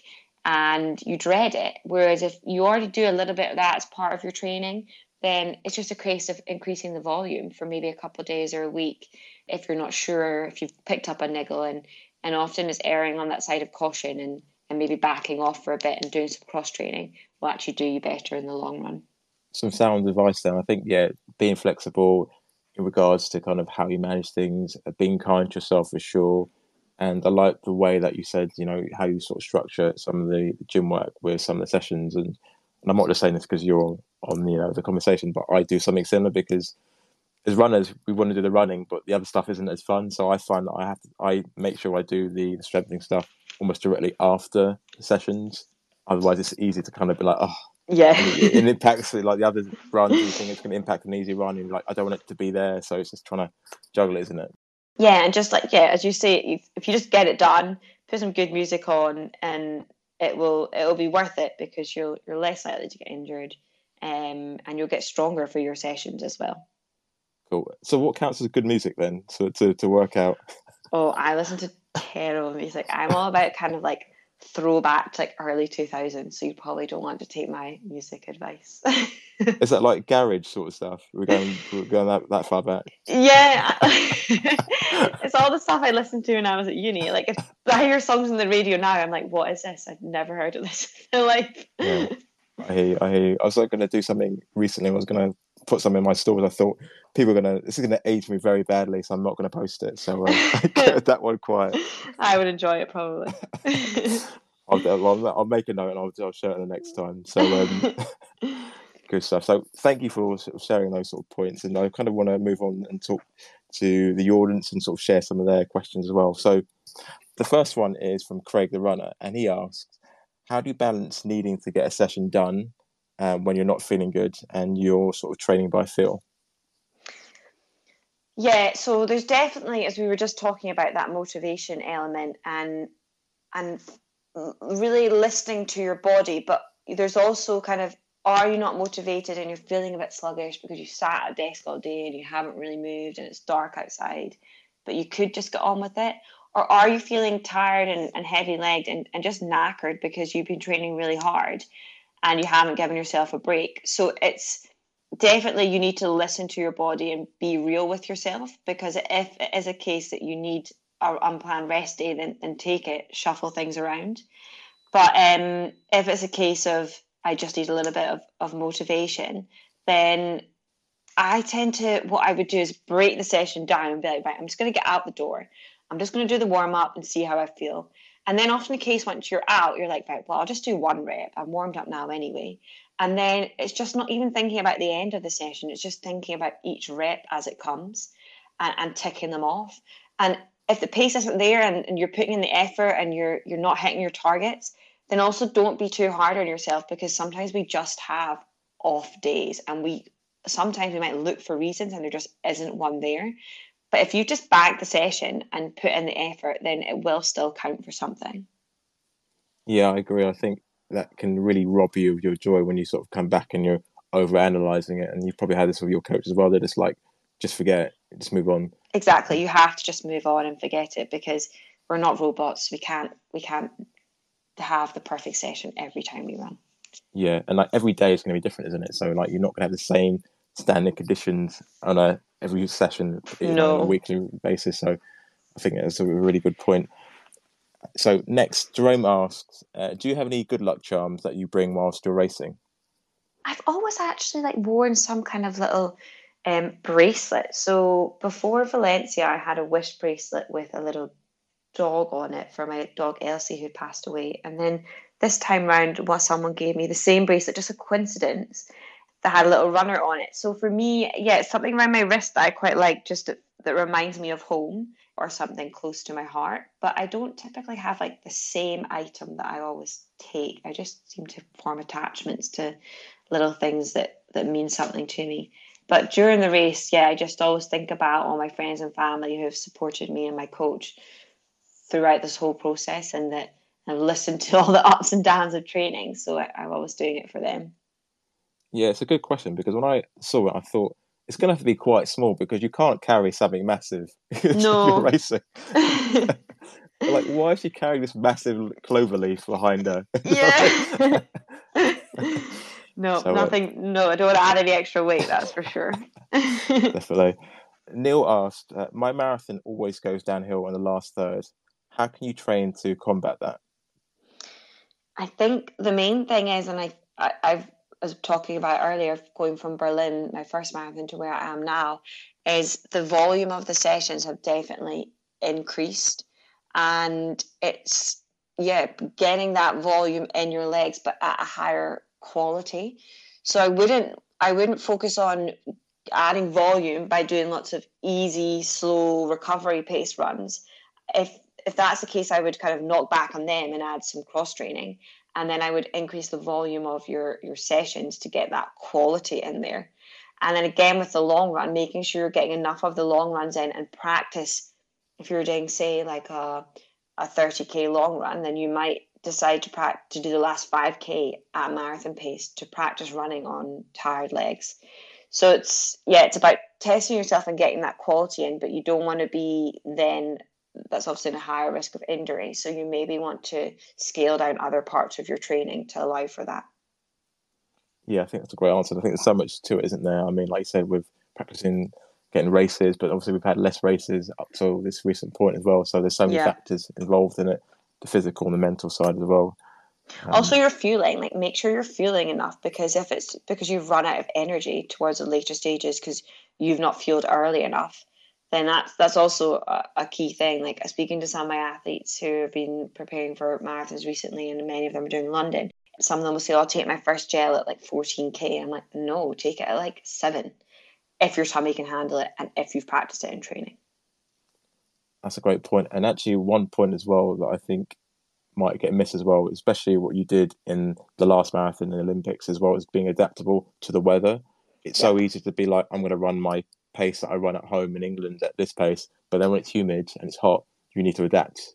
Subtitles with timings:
[0.45, 1.75] and you dread it.
[1.85, 4.89] Whereas if you already do a little bit of that as part of your training,
[5.23, 8.55] then it's just a case of increasing the volume for maybe a couple of days
[8.55, 9.07] or a week
[9.49, 11.87] if you're not sure if you've picked up a niggle and
[12.23, 15.73] and often it's erring on that side of caution and and maybe backing off for
[15.73, 18.83] a bit and doing some cross training will actually do you better in the long
[18.83, 19.03] run.
[19.53, 20.57] Some sound advice then.
[20.59, 21.09] I think yeah,
[21.39, 22.31] being flexible
[22.77, 26.49] in regards to kind of how you manage things, being kind to yourself for sure.
[26.99, 29.93] And I like the way that you said, you know, how you sort of structure
[29.97, 32.17] some of the gym work with some of the sessions.
[32.17, 35.33] And, and I'm not just saying this because you're on, on, you know, the conversation,
[35.33, 36.75] but I do something similar because
[37.47, 40.11] as runners, we want to do the running, but the other stuff isn't as fun.
[40.11, 43.01] So I find that I have to, I make sure I do the, the strengthening
[43.01, 43.29] stuff
[43.61, 45.67] almost directly after the sessions.
[46.09, 47.55] Otherwise, it's easy to kind of be like, oh,
[47.89, 50.13] yeah, and it, it impacts like the other runs.
[50.13, 52.27] You think it's going to impact an easy run, and like I don't want it
[52.29, 52.83] to be there.
[52.83, 53.53] So it's just trying to
[53.95, 54.55] juggle, it, isn't it?
[54.99, 58.21] Yeah, and just like yeah, as you say, if, you just get it done, put
[58.21, 59.85] some good music on, and
[60.19, 63.55] it will it will be worth it because you'll you're less likely to get injured,
[64.03, 66.67] um, and you'll get stronger for your sessions as well.
[67.49, 67.73] Cool.
[67.85, 70.39] So, what counts as good music then to to, to work out?
[70.93, 72.87] Oh, I listen to terrible music.
[72.91, 74.07] I'm all about kind of like
[74.41, 76.35] throwback to like early 2000s.
[76.35, 78.83] So you probably don't want to take my music advice.
[79.39, 81.03] Is that like garage sort of stuff?
[81.13, 82.85] We're going we're going that, that far back.
[83.07, 87.11] Yeah, it's all the stuff I listened to when I was at uni.
[87.11, 89.87] Like if I hear songs on the radio now, I'm like, what is this?
[89.89, 91.67] I've never heard of this in life.
[91.79, 92.09] Yeah.
[92.69, 93.27] I hear, you, I hear.
[93.29, 93.37] You.
[93.41, 94.91] I was like going to do something recently.
[94.91, 95.37] I was going to
[95.69, 96.45] put some in my stories.
[96.45, 96.79] I thought
[97.15, 99.83] people are gonna this is gonna age me very badly, so I'm not gonna post
[99.83, 99.99] it.
[99.99, 100.27] So
[100.77, 101.77] uh, that one quiet.
[102.19, 103.33] I would enjoy it probably.
[104.71, 107.25] I'll, I'll, I'll, make a note and I'll, I'll share it the next time.
[107.25, 107.97] So um,
[109.09, 109.45] good stuff.
[109.45, 112.15] So thank you for sort of sharing those sort of points, and I kind of
[112.15, 113.23] want to move on and talk
[113.77, 116.35] to the audience and sort of share some of their questions as well.
[116.35, 116.63] So
[117.37, 119.99] the first one is from Craig the runner, and he asks,
[120.51, 122.73] "How do you balance needing to get a session done
[123.19, 126.23] um, when you're not feeling good and you're sort of training by feel?
[128.37, 132.89] Yeah, so there's definitely, as we were just talking about, that motivation element and
[133.55, 133.81] and
[134.61, 136.45] really listening to your body.
[136.47, 140.61] But there's also kind of, are you not motivated and you're feeling a bit sluggish
[140.61, 143.41] because you sat at a desk all day and you haven't really moved and it's
[143.41, 144.37] dark outside,
[144.85, 146.15] but you could just get on with it?
[146.55, 150.47] Or are you feeling tired and, and heavy legged and, and just knackered because you've
[150.47, 151.65] been training really hard
[152.23, 153.81] and you haven't given yourself a break.
[153.85, 154.67] So it's
[155.17, 159.37] definitely you need to listen to your body and be real with yourself because if
[159.41, 160.69] it is a case that you need
[161.01, 164.21] an unplanned rest day, then, then take it, shuffle things around.
[164.93, 166.93] But um, if it's a case of
[167.25, 169.49] I just need a little bit of, of motivation,
[169.87, 170.43] then
[171.17, 174.25] I tend to, what I would do is break the session down and be like,
[174.25, 175.49] right, I'm just going to get out the door.
[175.91, 177.91] I'm just going to do the warm up and see how I feel.
[178.29, 180.77] And then often the case once you're out, you're like, right, well, I'll just do
[180.77, 181.33] one rep.
[181.35, 182.59] I'm warmed up now anyway.
[182.99, 185.71] And then it's just not even thinking about the end of the session.
[185.71, 188.11] It's just thinking about each rep as it comes
[188.61, 189.81] and, and ticking them off.
[190.19, 190.37] And
[190.69, 193.59] if the pace isn't there and, and you're putting in the effort and you're you're
[193.59, 194.75] not hitting your targets,
[195.09, 198.45] then also don't be too hard on yourself because sometimes we just have
[198.79, 200.05] off days and we
[200.47, 203.33] sometimes we might look for reasons and there just isn't one there.
[203.91, 207.23] But if you just bag the session and put in the effort, then it will
[207.23, 208.47] still count for something.
[209.67, 210.27] Yeah, I agree.
[210.27, 213.29] I think that can really rob you of your joy when you sort of come
[213.29, 215.11] back and you're over analyzing it.
[215.13, 216.51] And you've probably had this with your coach as well.
[216.51, 216.97] They're just like,
[217.41, 218.73] just forget it, just move on.
[218.95, 219.41] Exactly.
[219.41, 221.49] You have to just move on and forget it because
[221.89, 222.71] we're not robots.
[222.71, 223.71] We can't we can't
[224.59, 226.59] have the perfect session every time we run.
[227.15, 228.95] Yeah, and like every day is going to be different, isn't it?
[228.95, 230.23] So like you're not going to have the same
[230.59, 234.79] standing conditions on a every session you know, on a weekly basis.
[234.79, 234.97] So
[235.57, 236.89] I think that's a really good point.
[237.97, 241.75] So next, Jerome asks, uh, "Do you have any good luck charms that you bring
[241.75, 242.59] whilst you're racing?"
[243.45, 245.99] I've always actually like worn some kind of little
[246.47, 247.55] Um, bracelet.
[247.55, 251.13] So before Valencia, I had a wish bracelet with a little
[251.75, 254.41] dog on it for my dog Elsie who passed away.
[254.45, 254.85] And then
[255.21, 258.71] this time round, well, someone gave me the same bracelet, just a coincidence,
[259.23, 260.35] that had a little runner on it.
[260.35, 263.39] So for me, yeah, it's something around my wrist that I quite like, just that,
[263.65, 266.63] that reminds me of home or something close to my heart.
[266.81, 270.61] But I don't typically have like the same item that I always take.
[270.65, 272.77] I just seem to form attachments to
[273.31, 275.51] little things that that mean something to me.
[275.89, 279.37] But during the race, yeah, I just always think about all my friends and family
[279.37, 280.97] who have supported me and my coach
[281.91, 283.55] throughout this whole process and that
[283.89, 286.15] I've listened to all the ups and downs of training.
[286.15, 287.73] So I, I'm always doing it for them.
[288.73, 290.97] Yeah, it's a good question because when I saw it, I thought
[291.27, 294.09] it's going to have to be quite small because you can't carry something massive
[294.55, 295.01] no.
[295.01, 295.41] racing.
[295.75, 300.07] like, why is she carrying this massive clover leaf behind her?
[300.25, 301.21] Yeah.
[302.97, 303.79] no, so, uh, nothing.
[303.79, 305.27] Uh, no, I don't want to add any extra weight.
[305.29, 305.93] That's for sure.
[306.33, 307.37] definitely.
[307.93, 311.47] Neil asked, uh, "My marathon always goes downhill in the last third.
[311.91, 313.61] How can you train to combat that?"
[315.17, 317.67] I think the main thing is, and I, I I've
[318.03, 322.01] was talking about earlier, going from Berlin, my first marathon, to where I am now,
[322.47, 325.11] is the volume of the sessions have definitely
[325.43, 326.25] increased,
[326.75, 328.23] and it's
[328.59, 332.99] yeah, getting that volume in your legs, but at a higher quality.
[333.45, 335.53] So I wouldn't I wouldn't focus on
[336.13, 340.65] adding volume by doing lots of easy, slow recovery pace runs.
[341.15, 341.37] If
[341.67, 344.23] if that's the case, I would kind of knock back on them and add some
[344.25, 344.99] cross training,
[345.39, 349.39] and then I would increase the volume of your your sessions to get that quality
[349.39, 349.89] in there.
[350.41, 353.31] And then again with the long run, making sure you're getting enough of the long
[353.31, 354.73] runs in and practice.
[355.21, 356.67] If you're doing say like a
[357.17, 361.35] a 30k long run, then you might decide to practice to do the last 5k
[361.55, 364.75] at marathon pace to practice running on tired legs.
[365.31, 369.07] So it's yeah, it's about testing yourself and getting that quality in, but you don't
[369.07, 370.39] want to be then
[370.91, 372.55] that's obviously in a higher risk of injury.
[372.55, 376.45] So you maybe want to scale down other parts of your training to allow for
[376.45, 376.65] that.
[378.07, 378.95] Yeah, I think that's a great answer.
[378.95, 380.27] I think there's so much to it, isn't there?
[380.27, 381.07] I mean, like you said, with
[381.37, 381.93] practicing
[382.33, 385.85] getting races, but obviously we've had less races up till this recent point as well.
[385.85, 386.45] So there's so many yeah.
[386.45, 387.63] factors involved in it,
[388.01, 389.57] the physical and the mental side as well.
[390.25, 393.91] Um, also, your fueling, like make sure you're fueling enough because if it's because you've
[393.91, 396.23] run out of energy towards the later stages because
[396.59, 398.05] you've not fueled early enough,
[398.51, 400.63] then that's that's also a, a, key thing.
[400.63, 404.67] Like speaking to some of my athletes who have been preparing for marathons recently, and
[404.67, 405.71] many of them are doing London.
[406.01, 408.85] Some of them will say, "I'll take my first gel at like 14k." I'm like,
[408.95, 410.53] "No, take it at like seven,
[411.21, 413.77] if your tummy can handle it, and if you've practiced it in training."
[415.23, 417.97] That's a great point, and actually one point as well that I think
[418.57, 422.03] might get missed as well, especially what you did in the last marathon in the
[422.03, 424.41] Olympics as well as being adaptable to the weather.
[424.85, 427.57] It's so easy to be like, I'm going to run my pace that I run
[427.57, 429.09] at home in England at this pace.
[429.31, 430.65] But then when it's humid and it's hot,
[430.95, 431.75] you need to adapt.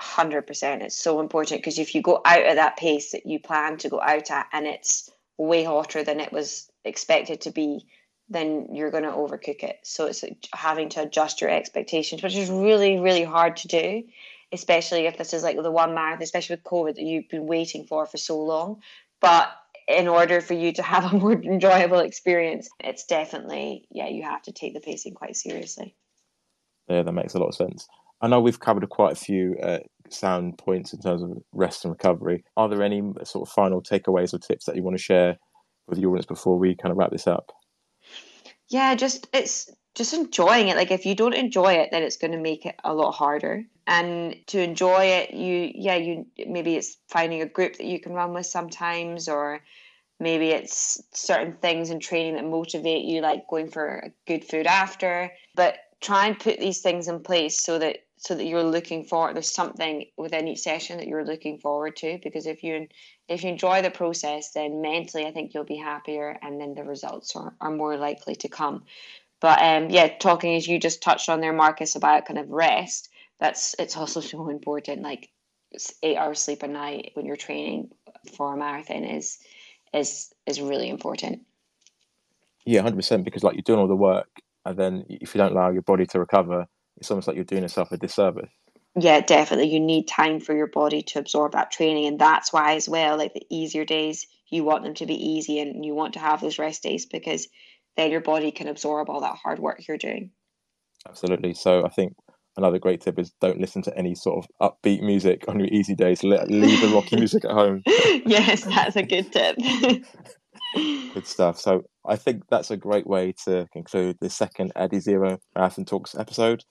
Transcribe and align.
100%. 0.00 0.82
It's 0.82 0.96
so 0.96 1.20
important 1.20 1.60
because 1.60 1.78
if 1.78 1.94
you 1.94 2.02
go 2.02 2.20
out 2.24 2.42
at 2.42 2.56
that 2.56 2.76
pace 2.76 3.12
that 3.12 3.26
you 3.26 3.38
plan 3.38 3.76
to 3.78 3.88
go 3.88 4.00
out 4.00 4.30
at 4.30 4.46
and 4.52 4.66
it's 4.66 5.10
way 5.38 5.64
hotter 5.64 6.02
than 6.02 6.20
it 6.20 6.32
was 6.32 6.70
expected 6.84 7.42
to 7.42 7.50
be, 7.50 7.86
then 8.28 8.68
you're 8.72 8.90
going 8.90 9.04
to 9.04 9.10
overcook 9.10 9.62
it. 9.62 9.78
So 9.84 10.06
it's 10.06 10.24
having 10.52 10.88
to 10.90 11.02
adjust 11.02 11.40
your 11.40 11.50
expectations, 11.50 12.22
which 12.22 12.34
is 12.34 12.50
really, 12.50 12.98
really 12.98 13.24
hard 13.24 13.56
to 13.58 13.68
do, 13.68 14.02
especially 14.50 15.06
if 15.06 15.18
this 15.18 15.34
is 15.34 15.42
like 15.42 15.60
the 15.60 15.70
one 15.70 15.94
marathon, 15.94 16.22
especially 16.22 16.56
with 16.56 16.64
COVID 16.64 16.94
that 16.96 17.02
you've 17.02 17.28
been 17.28 17.46
waiting 17.46 17.84
for 17.84 18.06
for 18.06 18.16
so 18.16 18.40
long. 18.40 18.80
But 19.20 19.48
in 19.86 20.08
order 20.08 20.40
for 20.40 20.54
you 20.54 20.72
to 20.72 20.82
have 20.82 21.12
a 21.12 21.16
more 21.16 21.32
enjoyable 21.32 22.00
experience, 22.00 22.68
it's 22.80 23.04
definitely, 23.04 23.86
yeah, 23.90 24.08
you 24.08 24.22
have 24.22 24.42
to 24.42 24.52
take 24.52 24.74
the 24.74 24.80
pacing 24.80 25.14
quite 25.14 25.36
seriously. 25.36 25.94
Yeah, 26.88 27.02
that 27.02 27.12
makes 27.12 27.34
a 27.34 27.38
lot 27.38 27.48
of 27.48 27.54
sense. 27.54 27.86
I 28.20 28.28
know 28.28 28.40
we've 28.40 28.60
covered 28.60 28.88
quite 28.88 29.12
a 29.12 29.16
few 29.16 29.56
uh, 29.62 29.80
sound 30.08 30.58
points 30.58 30.92
in 30.92 31.00
terms 31.00 31.22
of 31.22 31.32
rest 31.52 31.84
and 31.84 31.92
recovery. 31.92 32.44
Are 32.56 32.68
there 32.68 32.82
any 32.82 33.02
sort 33.24 33.48
of 33.48 33.52
final 33.52 33.82
takeaways 33.82 34.32
or 34.32 34.38
tips 34.38 34.64
that 34.66 34.76
you 34.76 34.82
want 34.82 34.96
to 34.96 35.02
share 35.02 35.38
with 35.86 35.98
the 35.98 36.06
audience 36.06 36.26
before 36.26 36.58
we 36.58 36.74
kind 36.74 36.92
of 36.92 36.96
wrap 36.96 37.10
this 37.10 37.26
up? 37.26 37.52
Yeah, 38.68 38.94
just 38.94 39.28
it's 39.32 39.70
just 39.94 40.12
enjoying 40.12 40.68
it. 40.68 40.76
Like 40.76 40.90
if 40.90 41.06
you 41.06 41.14
don't 41.14 41.34
enjoy 41.34 41.74
it, 41.74 41.90
then 41.90 42.02
it's 42.02 42.16
going 42.16 42.32
to 42.32 42.38
make 42.38 42.66
it 42.66 42.76
a 42.84 42.94
lot 42.94 43.12
harder. 43.12 43.64
And 43.86 44.36
to 44.48 44.60
enjoy 44.60 45.04
it 45.04 45.34
you 45.34 45.70
yeah 45.74 45.96
you 45.96 46.26
maybe 46.46 46.74
it's 46.76 46.96
finding 47.08 47.42
a 47.42 47.46
group 47.46 47.76
that 47.76 47.86
you 47.86 48.00
can 48.00 48.14
run 48.14 48.32
with 48.32 48.46
sometimes 48.46 49.28
or 49.28 49.60
maybe 50.18 50.48
it's 50.48 51.02
certain 51.12 51.52
things 51.60 51.90
in 51.90 52.00
training 52.00 52.36
that 52.36 52.46
motivate 52.46 53.04
you 53.04 53.20
like 53.20 53.46
going 53.46 53.70
for 53.70 54.08
good 54.26 54.44
food 54.44 54.66
after. 54.66 55.30
But 55.54 55.76
try 56.00 56.26
and 56.26 56.38
put 56.38 56.58
these 56.58 56.80
things 56.80 57.08
in 57.08 57.20
place 57.20 57.60
so 57.60 57.78
that 57.78 57.98
so 58.16 58.34
that 58.34 58.46
you're 58.46 58.62
looking 58.62 59.04
for 59.04 59.32
there's 59.32 59.52
something 59.52 60.06
within 60.16 60.48
each 60.48 60.60
session 60.60 60.96
that 60.96 61.06
you're 61.06 61.24
looking 61.24 61.58
forward 61.58 61.94
to 61.96 62.18
because 62.22 62.46
if 62.46 62.62
you 62.62 62.86
if 63.28 63.42
you 63.44 63.50
enjoy 63.50 63.82
the 63.82 63.90
process 63.90 64.52
then 64.52 64.80
mentally 64.80 65.26
i 65.26 65.32
think 65.32 65.52
you'll 65.52 65.64
be 65.64 65.76
happier 65.76 66.38
and 66.42 66.60
then 66.60 66.74
the 66.74 66.84
results 66.84 67.34
are, 67.36 67.54
are 67.60 67.70
more 67.70 67.96
likely 67.96 68.34
to 68.34 68.48
come 68.48 68.82
but 69.44 69.60
um 69.60 69.90
yeah 69.90 70.08
talking 70.18 70.54
as 70.54 70.66
you 70.66 70.78
just 70.78 71.02
touched 71.02 71.28
on 71.28 71.40
there 71.40 71.52
marcus 71.52 71.94
about 71.96 72.26
kind 72.26 72.38
of 72.38 72.48
rest 72.50 73.10
that's 73.40 73.74
it's 73.78 73.96
also 73.96 74.20
so 74.32 74.48
important. 74.48 75.02
Like 75.02 75.30
eight 76.02 76.16
hours 76.16 76.40
sleep 76.40 76.62
a 76.62 76.68
night 76.68 77.10
when 77.14 77.26
you're 77.26 77.36
training 77.36 77.90
for 78.36 78.54
a 78.54 78.56
marathon 78.56 79.04
is 79.04 79.38
is 79.92 80.32
is 80.46 80.60
really 80.60 80.88
important. 80.88 81.42
Yeah, 82.64 82.82
hundred 82.82 82.96
percent. 82.96 83.24
Because 83.24 83.44
like 83.44 83.54
you're 83.54 83.62
doing 83.62 83.80
all 83.80 83.88
the 83.88 83.96
work, 83.96 84.28
and 84.64 84.78
then 84.78 85.04
if 85.08 85.34
you 85.34 85.38
don't 85.38 85.52
allow 85.52 85.70
your 85.70 85.82
body 85.82 86.06
to 86.06 86.18
recover, 86.18 86.66
it's 86.96 87.10
almost 87.10 87.28
like 87.28 87.36
you're 87.36 87.44
doing 87.44 87.62
yourself 87.62 87.92
a 87.92 87.96
disservice. 87.96 88.50
Yeah, 88.96 89.20
definitely. 89.20 89.70
You 89.70 89.80
need 89.80 90.06
time 90.06 90.38
for 90.38 90.54
your 90.54 90.68
body 90.68 91.02
to 91.02 91.18
absorb 91.18 91.52
that 91.52 91.72
training, 91.72 92.06
and 92.06 92.18
that's 92.18 92.52
why 92.52 92.76
as 92.76 92.88
well. 92.88 93.18
Like 93.18 93.34
the 93.34 93.46
easier 93.50 93.84
days, 93.84 94.26
you 94.48 94.62
want 94.62 94.84
them 94.84 94.94
to 94.94 95.06
be 95.06 95.14
easy, 95.14 95.58
and 95.58 95.84
you 95.84 95.94
want 95.94 96.14
to 96.14 96.20
have 96.20 96.40
those 96.40 96.60
rest 96.60 96.84
days 96.84 97.04
because 97.04 97.48
then 97.96 98.10
your 98.10 98.20
body 98.20 98.50
can 98.50 98.68
absorb 98.68 99.08
all 99.08 99.20
that 99.20 99.36
hard 99.36 99.58
work 99.58 99.86
you're 99.86 99.98
doing. 99.98 100.30
Absolutely. 101.08 101.54
So 101.54 101.84
I 101.84 101.90
think 101.90 102.14
another 102.56 102.78
great 102.78 103.00
tip 103.00 103.18
is 103.18 103.32
don't 103.40 103.60
listen 103.60 103.82
to 103.82 103.96
any 103.96 104.14
sort 104.14 104.44
of 104.44 104.74
upbeat 104.82 105.02
music 105.02 105.44
on 105.48 105.58
your 105.58 105.68
easy 105.68 105.94
days. 105.94 106.22
leave 106.22 106.80
the 106.80 106.92
rocky 106.94 107.16
music 107.18 107.44
at 107.44 107.50
home. 107.50 107.82
yes, 107.86 108.64
that's 108.64 108.96
a 108.96 109.02
good 109.02 109.32
tip. 109.32 109.56
Good 110.74 111.26
stuff. 111.26 111.60
So 111.60 111.82
I 112.04 112.16
think 112.16 112.42
that's 112.50 112.70
a 112.72 112.76
great 112.76 113.06
way 113.06 113.32
to 113.44 113.66
conclude 113.72 114.16
the 114.20 114.28
second 114.28 114.72
Adizero 114.74 115.38
Marathon 115.54 115.84
Talks 115.84 116.16
episode. 116.16 116.64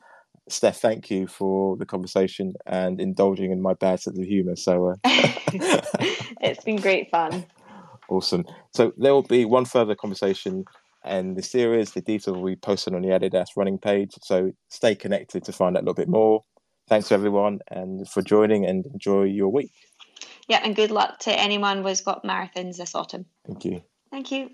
Steph, 0.50 0.82
thank 0.82 1.10
you 1.10 1.26
for 1.26 1.78
the 1.78 1.86
conversation 1.86 2.52
and 2.66 3.00
indulging 3.00 3.52
in 3.52 3.62
my 3.62 3.74
bad 3.76 4.02
sense 4.02 4.20
of 4.20 4.26
humour. 4.26 4.58
So 4.58 4.90
uh... 4.90 4.96
it's 5.06 6.64
been 6.66 6.78
great 6.78 7.12
fun. 7.12 7.46
Awesome. 8.10 8.44
So 8.74 8.92
there 8.98 9.14
will 9.14 9.24
be 9.24 9.46
one 9.46 9.64
further 9.64 9.96
conversation 9.96 10.66
and 11.04 11.36
the 11.36 11.42
series. 11.42 11.92
The 11.92 12.02
details 12.02 12.38
will 12.38 12.46
be 12.46 12.56
posted 12.56 12.94
on 12.94 13.02
the 13.02 13.10
Adidas 13.10 13.50
running 13.56 13.78
page. 13.78 14.14
So 14.22 14.52
stay 14.70 14.96
connected 14.96 15.44
to 15.46 15.52
find 15.52 15.76
out 15.76 15.84
a 15.84 15.86
little 15.86 15.94
bit 15.94 16.10
more. 16.10 16.44
Thanks 16.88 17.08
to 17.10 17.14
everyone 17.14 17.60
and 17.70 18.08
for 18.10 18.22
joining 18.22 18.66
and 18.66 18.86
enjoy 18.86 19.24
your 19.24 19.50
week. 19.50 19.72
Yeah, 20.48 20.62
and 20.64 20.76
good 20.76 20.92
luck 20.92 21.20
to 21.20 21.40
anyone 21.40 21.84
who's 21.84 22.02
got 22.02 22.24
marathons 22.24 22.78
this 22.78 22.96
autumn. 22.96 23.26
Thank 23.46 23.66
you. 23.66 23.82
Thank 24.12 24.32
you. 24.32 24.50